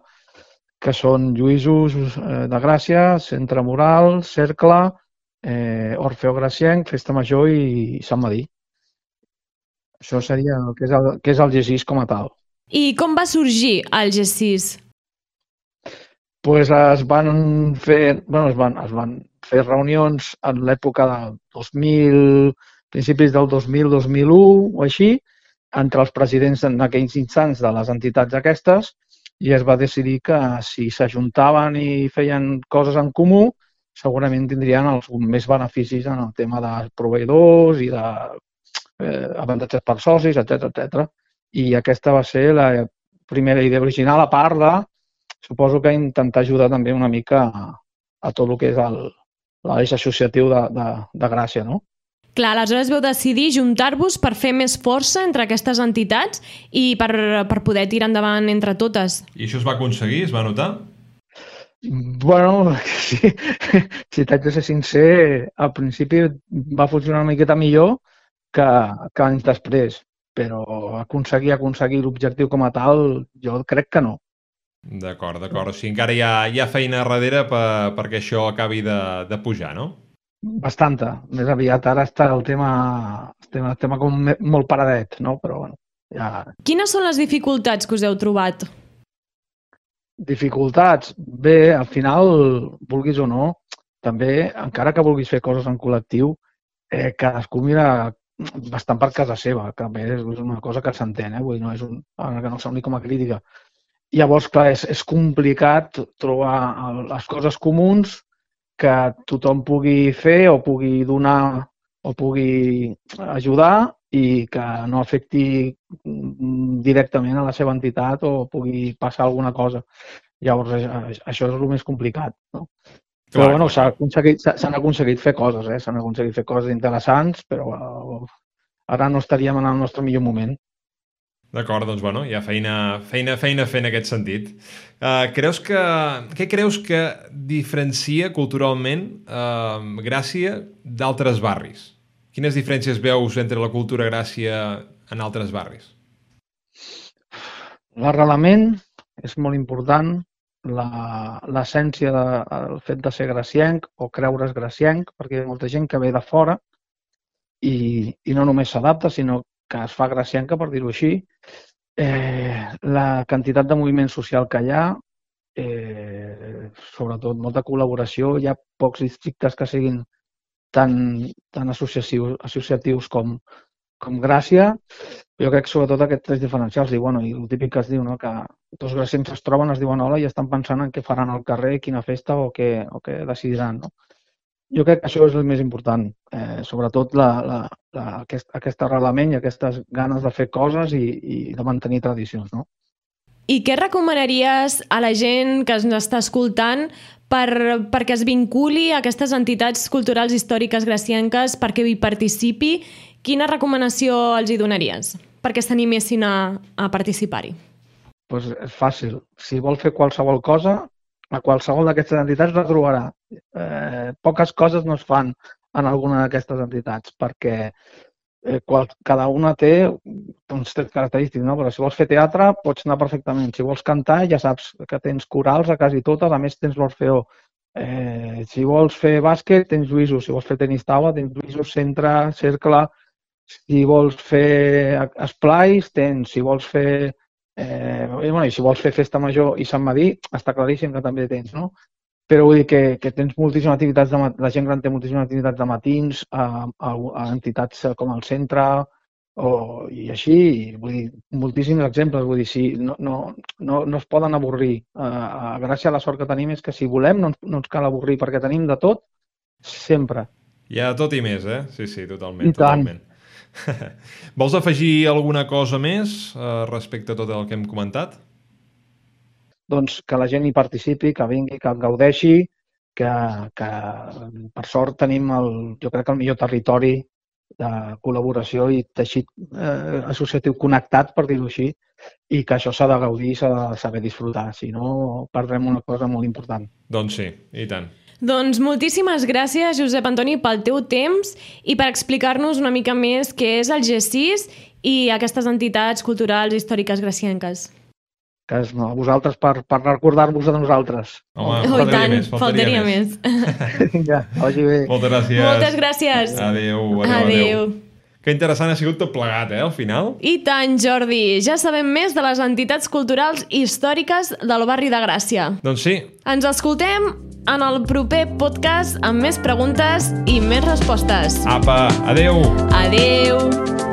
que 0.81 0.93
són 0.93 1.31
Lluïsos 1.37 1.95
eh, 1.97 2.45
de 2.51 2.61
Gràcia, 2.63 3.03
Centre 3.23 3.63
Moral, 3.65 4.21
Cercle, 4.23 4.81
eh, 5.43 5.95
Orfeo 5.97 6.33
Gracienc, 6.37 6.89
Festa 6.93 7.15
Major 7.17 7.49
i 7.49 8.01
Sant 8.05 8.21
Madí. 8.21 8.43
Això 10.01 10.21
seria 10.21 10.59
el 10.61 10.75
que 10.77 10.85
és 10.85 10.93
el, 10.93 11.13
que 11.23 11.33
és 11.33 11.39
el 11.41 11.53
GESIS 11.55 11.87
com 11.89 12.03
a 12.03 12.09
tal. 12.09 12.29
I 12.69 12.91
com 12.99 13.15
va 13.17 13.25
sorgir 13.25 13.79
el 13.95 14.13
G6? 14.13 14.75
pues 16.47 16.69
es 16.69 17.05
van 17.05 17.75
fer, 17.75 18.23
bueno, 18.25 18.47
es 18.47 18.55
van, 18.55 18.77
es 18.79 18.91
van 18.95 19.17
fer 19.43 19.65
reunions 19.65 20.29
en 20.47 20.61
l'època 20.63 21.07
del 21.09 21.33
2000, 21.51 22.53
principis 22.93 23.33
del 23.33 23.49
2000-2001 23.51 24.37
o 24.71 24.85
així, 24.85 25.09
entre 25.81 26.05
els 26.05 26.13
presidents 26.15 26.63
en 26.63 26.79
aquells 26.85 27.17
instants 27.19 27.59
de 27.59 27.71
les 27.75 27.91
entitats 27.91 28.37
aquestes 28.39 28.93
i 29.39 29.53
es 29.53 29.63
va 29.67 29.77
decidir 29.77 30.17
que 30.29 30.37
si 30.65 30.89
s'ajuntaven 30.93 31.77
i 31.77 32.09
feien 32.13 32.57
coses 32.73 32.97
en 32.97 33.11
comú, 33.19 33.45
segurament 33.97 34.47
tindrien 34.49 34.87
els 34.89 35.09
més 35.33 35.47
beneficis 35.49 36.05
en 36.09 36.19
el 36.23 36.33
tema 36.37 36.61
de 36.63 36.73
proveïdors 36.97 37.81
i 37.85 37.89
de 37.93 38.03
eh, 39.03 39.27
avantatges 39.45 39.83
per 39.85 39.97
socis, 40.01 40.37
etc 40.37 40.69
etc. 40.69 41.07
I 41.53 41.73
aquesta 41.79 42.13
va 42.13 42.23
ser 42.23 42.51
la 42.53 42.69
primera 43.27 43.63
idea 43.63 43.81
original, 43.81 44.21
a 44.21 44.29
part 44.29 44.57
de 44.61 44.73
suposo 45.47 45.81
que 45.81 45.93
intentar 45.93 46.43
ajudar 46.43 46.69
també 46.69 46.93
una 46.93 47.07
mica 47.07 47.43
a, 47.47 47.67
a 48.21 48.31
tot 48.33 48.49
el 48.49 48.57
que 48.57 48.71
és 48.73 48.79
l'eix 49.67 49.93
associatiu 49.93 50.49
de, 50.49 50.63
de, 50.77 50.87
de 51.13 51.29
Gràcia, 51.33 51.63
no? 51.67 51.81
Clar, 52.37 52.51
aleshores 52.53 52.91
veu 52.93 52.99
decidir 53.01 53.47
juntar-vos 53.55 54.19
per 54.21 54.35
fer 54.37 54.51
més 54.53 54.75
força 54.77 55.23
entre 55.25 55.47
aquestes 55.47 55.79
entitats 55.81 56.43
i 56.69 56.91
per, 56.99 57.09
per 57.49 57.63
poder 57.65 57.87
tirar 57.89 58.11
endavant 58.11 58.51
entre 58.53 58.75
totes. 58.77 59.23
I 59.33 59.47
això 59.47 59.57
es 59.57 59.65
va 59.65 59.73
aconseguir? 59.73 60.21
Es 60.27 60.35
va 60.35 60.45
notar? 60.45 60.67
Bueno, 62.21 62.75
sí, 63.07 63.33
si 64.13 64.25
t'haig 64.25 64.45
de 64.45 64.53
ser 64.53 64.65
sincer, 64.69 65.09
al 65.57 65.73
principi 65.73 66.27
va 66.77 66.89
funcionar 66.91 67.23
una 67.23 67.31
miqueta 67.31 67.57
millor 67.57 67.97
que, 68.53 68.69
que 69.17 69.25
anys 69.25 69.45
després, 69.49 70.01
però 70.37 70.61
aconseguir 71.01 71.55
aconseguir 71.57 72.05
l'objectiu 72.05 72.53
com 72.53 72.69
a 72.69 72.73
tal, 72.75 73.23
jo 73.41 73.63
crec 73.65 73.89
que 73.97 74.05
no. 74.05 74.17
D'acord, 74.87 75.41
d'acord. 75.41 75.73
O 75.73 75.75
sigui, 75.75 75.95
encara 75.95 76.13
hi 76.13 76.21
ha, 76.21 76.33
hi 76.53 76.61
ha 76.61 76.69
feina 76.69 77.01
darrere 77.01 77.47
per, 77.49 77.95
perquè 77.97 78.21
això 78.21 78.45
acabi 78.51 78.85
de, 78.85 78.99
de 79.25 79.41
pujar, 79.41 79.73
no? 79.73 79.95
Bastanta. 80.63 81.11
Més 81.35 81.49
aviat 81.51 81.85
ara 81.91 82.05
està 82.07 82.29
el 82.33 82.43
tema, 82.47 82.71
el 83.43 83.51
tema, 83.53 83.73
el 83.75 83.79
tema 83.81 83.99
com 84.01 84.25
molt 84.39 84.67
paradet, 84.69 85.19
no? 85.23 85.37
Però 85.43 85.61
bueno, 85.63 85.77
ja, 86.13 86.45
Quines 86.67 86.93
són 86.93 87.05
les 87.07 87.19
dificultats 87.19 87.87
que 87.87 87.97
us 87.97 88.05
heu 88.07 88.15
trobat? 88.19 88.67
Dificultats? 90.17 91.13
Bé, 91.17 91.73
al 91.75 91.85
final, 91.85 92.31
vulguis 92.89 93.19
o 93.21 93.27
no, 93.29 93.51
també, 94.03 94.47
encara 94.65 94.93
que 94.93 95.05
vulguis 95.05 95.29
fer 95.29 95.41
coses 95.45 95.67
en 95.69 95.77
col·lectiu, 95.81 96.31
eh, 96.91 97.11
cadascú 97.19 97.61
mira 97.61 97.87
bastant 98.71 98.99
per 99.01 99.11
casa 99.13 99.35
seva, 99.35 99.71
que 99.73 99.83
també 99.83 100.05
és 100.15 100.23
una 100.23 100.59
cosa 100.61 100.81
que 100.85 100.93
s'entén, 100.93 101.33
eh? 101.33 101.43
Vull 101.43 101.57
dir, 101.57 101.63
no 101.65 101.73
és 101.73 101.81
un, 101.85 102.01
que 102.17 102.51
no 102.53 102.59
soni 102.61 102.83
com 102.85 102.95
a 102.95 103.01
crítica. 103.01 103.41
Llavors, 104.15 104.47
clar, 104.53 104.69
és, 104.71 104.85
és 104.87 105.03
complicat 105.03 105.99
trobar 106.21 106.57
les 107.09 107.25
coses 107.27 107.57
comuns 107.59 108.21
que 108.77 108.93
tothom 109.29 109.63
pugui 109.65 110.11
fer 110.13 110.49
o 110.51 110.59
pugui 110.63 111.03
donar 111.05 111.67
o 112.03 112.13
pugui 112.13 112.93
ajudar 113.35 113.93
i 114.15 114.47
que 114.47 114.65
no 114.87 115.01
afecti 115.01 115.43
mm, 116.05 116.79
directament 116.85 117.37
a 117.37 117.43
la 117.49 117.51
seva 117.51 117.73
entitat 117.75 118.23
o 118.23 118.45
pugui 118.51 118.93
passar 118.99 119.25
alguna 119.25 119.51
cosa. 119.53 119.81
Llavors, 120.41 120.71
a- 120.85 121.01
això 121.31 121.49
és 121.49 121.53
el 121.57 121.67
més 121.67 121.83
complicat. 121.83 122.35
No? 122.53 122.67
Però 123.33 123.43
Clar, 123.43 123.49
bueno, 123.51 123.65
clar. 123.65 123.73
s'ha 123.75 123.85
aconseguit, 123.91 124.39
s'han 124.55 124.75
aconseguit 124.77 125.19
fer 125.19 125.33
coses, 125.35 125.67
eh? 125.67 125.79
s'han 125.83 125.97
aconseguit 125.99 126.35
fer 126.35 126.45
coses 126.45 126.71
interessants, 126.71 127.43
però 127.49 127.65
eh, 127.75 128.27
ara 128.95 129.09
no 129.09 129.19
estaríem 129.19 129.57
en 129.59 129.65
el 129.73 129.79
nostre 129.81 130.03
millor 130.05 130.23
moment. 130.23 130.55
D'acord, 131.57 131.87
doncs 131.89 132.03
bueno, 132.05 132.21
hi 132.21 132.35
ha 132.37 132.41
feina, 132.45 132.73
feina, 133.09 133.33
feina 133.41 133.63
fer 133.65 133.79
en 133.81 133.87
aquest 133.89 134.11
sentit. 134.11 134.49
Uh, 135.01 135.25
creus 135.33 135.57
que, 135.65 135.79
què 136.37 136.45
creus 136.51 136.77
que 136.85 136.99
diferencia 137.49 138.29
culturalment 138.35 139.07
uh, 139.25 139.79
Gràcia 140.05 140.59
d'altres 140.85 141.41
barris? 141.41 141.87
Quines 142.37 142.53
diferències 142.53 143.01
veus 143.01 143.39
entre 143.41 143.57
la 143.63 143.71
cultura 143.73 144.05
Gràcia 144.05 144.59
en 145.09 145.25
altres 145.25 145.49
barris? 145.55 145.89
L'arrelament 147.97 148.69
és 149.25 149.33
molt 149.41 149.57
important, 149.57 150.13
l'essència 150.69 152.13
del 152.13 152.79
fet 152.85 153.01
de 153.01 153.17
ser 153.17 153.31
gracienc 153.33 153.89
o 153.97 154.11
creure's 154.13 154.53
gracienc, 154.53 155.09
perquè 155.17 155.39
hi 155.39 155.45
ha 155.45 155.49
molta 155.49 155.73
gent 155.73 155.89
que 155.89 156.05
ve 156.05 156.13
de 156.13 156.21
fora 156.21 156.59
i, 157.65 158.13
i 158.13 158.37
no 158.37 158.45
només 158.45 158.69
s'adapta, 158.69 159.09
sinó 159.09 159.41
que 159.69 159.83
es 159.83 159.95
fa 159.97 160.07
gracienca, 160.11 160.57
per 160.57 160.69
dir-ho 160.71 160.91
així. 160.93 161.11
Eh, 161.97 162.63
la 162.97 163.07
quantitat 163.29 163.67
de 163.67 163.77
moviment 163.79 164.09
social 164.13 164.47
que 164.51 164.61
hi 164.63 164.71
ha, 164.71 164.83
eh, 165.57 166.69
sobretot 166.93 167.39
molta 167.45 167.63
col·laboració, 167.69 168.35
hi 168.37 168.47
ha 168.47 168.57
pocs 168.83 169.01
districtes 169.05 169.55
que 169.57 169.67
siguin 169.69 170.03
tan, 170.71 170.93
tan 171.51 171.73
associatius, 171.73 172.35
associatius 172.49 173.07
com, 173.09 173.37
com 174.03 174.19
Gràcia, 174.21 174.67
jo 175.41 175.49
crec 175.53 175.65
que 175.65 175.71
sobretot 175.71 176.03
aquests 176.05 176.25
tres 176.27 176.41
diferencials, 176.43 176.93
i, 176.93 177.01
bueno, 177.01 177.23
i 177.25 177.33
el 177.33 177.47
típic 177.49 177.73
que 177.73 177.83
es 177.83 177.89
diu, 177.93 178.03
no? 178.05 178.17
que 178.21 178.33
dos 178.79 178.93
gracients 178.93 179.33
es 179.33 179.43
troben, 179.45 179.73
es 179.73 179.81
diuen 179.81 180.01
hola 180.05 180.19
i 180.21 180.27
estan 180.29 180.49
pensant 180.51 180.83
en 180.85 180.93
què 180.93 181.03
faran 181.05 181.33
al 181.33 181.43
carrer, 181.47 181.79
quina 181.81 182.03
festa 182.05 182.37
o 182.37 182.51
què, 182.53 182.69
o 182.91 183.01
què 183.01 183.23
decidiran. 183.25 183.81
No? 183.85 183.93
Jo 184.75 184.83
crec 184.83 184.99
que 184.99 185.07
això 185.07 185.27
és 185.27 185.35
el 185.37 185.45
més 185.47 185.61
important, 185.63 186.07
eh, 186.35 186.63
sobretot 186.67 187.13
la, 187.15 187.27
la, 187.45 187.59
la, 187.95 188.05
aquest, 188.23 188.49
aquest 188.57 188.81
arrelament 188.83 189.31
i 189.31 189.37
aquestes 189.37 189.79
ganes 189.95 190.25
de 190.25 190.31
fer 190.35 190.49
coses 190.51 190.91
i, 190.97 191.05
i 191.07 191.37
de 191.55 191.63
mantenir 191.63 192.01
tradicions. 192.03 192.51
No? 192.51 192.65
I 193.47 193.61
què 193.63 193.77
recomanaries 193.79 194.81
a 194.91 194.99
la 194.99 195.13
gent 195.15 195.63
que 195.63 195.77
ens 195.79 195.87
està 195.95 196.19
escoltant 196.19 196.89
per, 197.31 197.47
perquè 197.93 198.17
es 198.17 198.25
vinculi 198.27 198.89
a 198.91 198.99
aquestes 198.99 199.31
entitats 199.31 199.87
culturals 199.93 200.35
històriques 200.35 200.83
gracienques, 200.83 201.55
perquè 201.55 201.87
hi 201.87 201.95
participi? 201.95 202.73
Quina 203.23 203.47
recomanació 203.47 204.19
els 204.35 204.51
hi 204.51 204.59
donaries 204.59 205.15
perquè 205.47 205.63
s'animessin 205.63 206.25
a, 206.27 206.35
a 206.75 206.89
participar-hi? 206.91 207.53
pues 208.27 208.49
és 208.51 208.75
fàcil. 208.75 209.19
Si 209.39 209.61
vol 209.63 209.79
fer 209.79 209.93
qualsevol 209.95 210.41
cosa, 210.43 210.81
a 211.29 211.41
qualsevol 211.43 211.87
d'aquestes 211.89 212.19
entitats 212.21 212.55
la 212.55 212.65
trobarà. 212.67 213.05
Eh, 213.31 214.11
poques 214.23 214.53
coses 214.53 214.85
no 214.87 214.95
es 214.95 215.05
fan 215.07 215.33
en 215.77 215.89
alguna 215.89 216.23
d'aquestes 216.23 216.61
entitats 216.63 217.13
perquè 217.19 217.57
eh, 217.67 218.59
qual, 218.65 218.87
cada 219.05 219.27
una 219.27 219.53
té 219.55 219.71
uns 219.87 220.73
trets 220.73 220.93
característics, 220.93 221.43
no? 221.45 221.57
però 221.59 221.71
si 221.71 221.83
vols 221.83 221.97
fer 221.99 222.07
teatre 222.11 222.53
pots 222.63 222.87
anar 222.87 222.99
perfectament. 223.01 223.51
Si 223.55 223.65
vols 223.65 223.83
cantar 223.83 224.23
ja 224.31 224.39
saps 224.39 224.71
que 224.87 225.01
tens 225.03 225.27
corals 225.27 225.69
a 225.69 225.77
quasi 225.79 226.01
totes, 226.05 226.31
a 226.31 226.39
més 226.41 226.57
tens 226.59 226.79
l'Orfeó. 226.79 227.23
Eh, 227.77 228.45
si 228.49 228.63
vols 228.65 228.95
fer 228.97 229.19
bàsquet 229.21 229.67
tens 229.69 229.91
Lluïsos, 229.91 230.25
si 230.25 230.33
vols 230.33 230.47
fer 230.47 230.57
tenis 230.57 230.85
taula 230.87 231.13
tens 231.13 231.35
Lluïsos, 231.35 231.73
centre, 231.75 232.13
cercle, 232.33 232.85
si 233.47 233.83
vols 233.87 234.17
fer 234.29 234.97
esplais 235.23 235.91
tens, 235.93 236.31
si 236.33 236.41
vols 236.43 236.65
fer 236.67 237.13
Eh, 237.57 238.05
i, 238.05 238.29
bueno, 238.29 238.45
I 238.45 238.51
si 238.53 238.61
vols 238.61 238.81
fer 238.83 238.93
festa 238.93 239.19
major 239.19 239.57
i 239.57 239.65
Sant 239.65 239.81
Madí, 239.81 240.11
està 240.37 240.53
claríssim 240.53 240.93
que 240.93 241.01
també 241.01 241.25
tens, 241.31 241.55
no? 241.57 241.71
Però 242.29 242.43
vull 242.45 242.59
dir 242.59 242.67
que, 242.69 242.81
que 243.01 243.13
tens 243.15 243.33
moltíssimes 243.39 243.73
activitats, 243.73 244.11
de, 244.11 244.19
la 244.43 244.51
gent 244.53 244.67
gran 244.67 244.83
té 244.83 244.91
moltíssimes 244.91 245.23
activitats 245.23 245.57
de 245.57 245.67
matins 245.69 246.21
a, 246.29 246.67
a, 246.67 246.91
a 246.93 247.25
entitats 247.31 247.87
com 247.97 248.11
el 248.13 248.21
centre 248.27 248.65
o, 249.37 249.51
i 249.89 250.09
així, 250.13 250.35
i 250.35 250.75
vull 250.77 250.93
dir, 250.93 251.05
moltíssims 251.39 251.85
exemples, 251.87 252.25
vull 252.27 252.43
dir, 252.43 252.47
si 252.51 252.67
no, 252.77 252.97
no, 252.99 253.17
no, 253.59 253.83
no 253.85 254.01
es 254.01 254.05
poden 254.11 254.37
avorrir. 254.37 254.75
A, 254.93 255.07
a, 255.07 255.51
gràcies 255.63 255.89
a 255.89 255.95
la 255.95 256.03
sort 256.03 256.21
que 256.21 256.29
tenim 256.29 256.53
és 256.53 256.61
que 256.65 256.75
si 256.75 256.89
volem 256.89 257.23
no, 257.23 257.31
no 257.41 257.61
ens 257.63 257.71
cal 257.73 257.87
avorrir 257.87 258.19
perquè 258.21 258.43
tenim 258.43 258.67
de 258.69 258.77
tot 258.81 259.05
sempre. 259.63 260.27
Hi 260.69 260.83
ha 260.83 260.93
tot 260.99 261.15
i 261.15 261.23
més, 261.23 261.47
eh? 261.47 261.63
Sí, 261.73 261.87
sí, 261.87 262.05
totalment. 262.09 262.43
I 262.43 262.51
tant. 262.51 262.59
totalment. 262.59 263.06
Vols 264.39 264.55
afegir 264.57 265.07
alguna 265.11 265.45
cosa 265.47 265.79
més 265.81 266.35
uh, 266.35 266.65
respecte 266.69 267.13
a 267.13 267.19
tot 267.19 267.31
el 267.33 267.47
que 267.47 267.57
hem 267.57 267.65
comentat? 267.69 268.17
Doncs 269.67 269.99
que 270.07 270.19
la 270.19 270.29
gent 270.31 270.45
hi 270.47 270.53
participi, 270.55 271.11
que 271.13 271.27
vingui, 271.27 271.59
que 271.59 271.73
en 271.73 271.81
gaudeixi, 271.81 272.35
que, 272.97 273.11
que 273.57 273.69
per 274.55 274.65
sort 274.65 274.97
tenim 275.03 275.29
el, 275.35 275.51
jo 275.83 275.91
crec 275.93 276.07
que 276.07 276.15
el 276.15 276.21
millor 276.21 276.39
territori 276.39 276.95
de 277.57 277.69
col·laboració 278.03 278.67
i 278.73 278.81
teixit 278.95 279.27
eh, 279.55 280.01
associatiu 280.13 280.55
connectat, 280.59 281.13
per 281.15 281.25
dir-ho 281.29 281.47
així, 281.49 281.67
i 282.29 282.43
que 282.47 282.57
això 282.57 282.73
s'ha 282.75 282.87
de 282.91 282.97
gaudir 283.01 283.31
i 283.33 283.37
s'ha 283.39 283.49
de 283.53 283.77
saber 283.81 284.01
disfrutar, 284.03 284.49
si 284.55 284.71
no 284.73 285.27
perdrem 285.33 285.67
una 285.71 285.81
cosa 285.81 286.09
molt 286.11 286.27
important. 286.27 286.67
Doncs 286.97 287.19
sí, 287.19 287.27
i 287.53 287.67
tant. 287.69 287.87
Doncs 288.17 288.57
moltíssimes 288.63 289.27
gràcies, 289.29 289.77
Josep 289.77 290.05
Antoni, 290.09 290.37
pel 290.41 290.63
teu 290.65 290.79
temps 290.89 291.35
i 291.63 291.75
per 291.77 291.85
explicar-nos 291.91 292.57
una 292.57 292.71
mica 292.73 292.95
més 292.97 293.29
què 293.37 293.59
és 293.59 293.69
el 293.69 293.83
G6 293.85 294.47
i 294.81 294.95
aquestes 295.13 295.45
entitats 295.45 296.01
culturals 296.05 296.53
i 296.53 296.57
històriques 296.57 297.01
gracienques. 297.03 297.67
Que 298.47 298.61
és 298.63 298.69
no, 298.73 298.93
vosaltres 298.95 299.35
per, 299.37 299.59
per 299.67 299.81
recordar-vos 299.83 300.45
de 300.47 300.53
nosaltres. 300.55 301.17
Home, 301.35 301.59
Oh, 301.67 301.73
faltaria 301.75 301.91
tant, 301.99 302.13
més, 302.15 302.29
faltaria, 302.31 302.79
faltaria 302.79 302.83
més. 302.87 303.17
Vinga, 303.93 304.21
vagi 304.39 304.63
bé. 304.65 304.77
Moltes 304.87 305.11
gràcies. 305.11 305.43
Moltes 305.43 305.75
gràcies. 305.81 306.37
Adéu, 306.47 306.85
adéu, 307.03 307.17
adéu. 307.19 307.67
Que 308.27 308.33
interessant 308.35 308.67
ha 308.67 308.75
sigut 308.75 308.97
tot 308.99 309.13
plegat, 309.15 309.53
eh, 309.55 309.61
al 309.63 309.71
final. 309.71 310.17
I 310.19 310.41
tant, 310.43 310.73
Jordi. 310.83 311.39
Ja 311.45 311.55
sabem 311.55 311.87
més 311.95 312.11
de 312.13 312.19
les 312.25 312.41
entitats 312.43 312.89
culturals 312.91 313.45
i 313.47 313.61
històriques 313.63 314.33
del 314.43 314.65
barri 314.67 314.91
de 314.91 314.99
Gràcia. 314.99 315.47
Doncs 315.63 315.87
sí, 315.87 315.95
Ens 316.27 316.43
escoltem 316.43 317.07
en 317.47 317.63
el 317.63 317.83
proper 317.87 318.25
podcast 318.37 318.99
amb 319.01 319.23
més 319.23 319.39
preguntes 319.39 320.11
i 320.27 320.41
més 320.43 320.65
respostes. 320.67 321.39
apa, 321.47 321.87
adéu. 322.03 322.43
Adeu! 322.83 323.86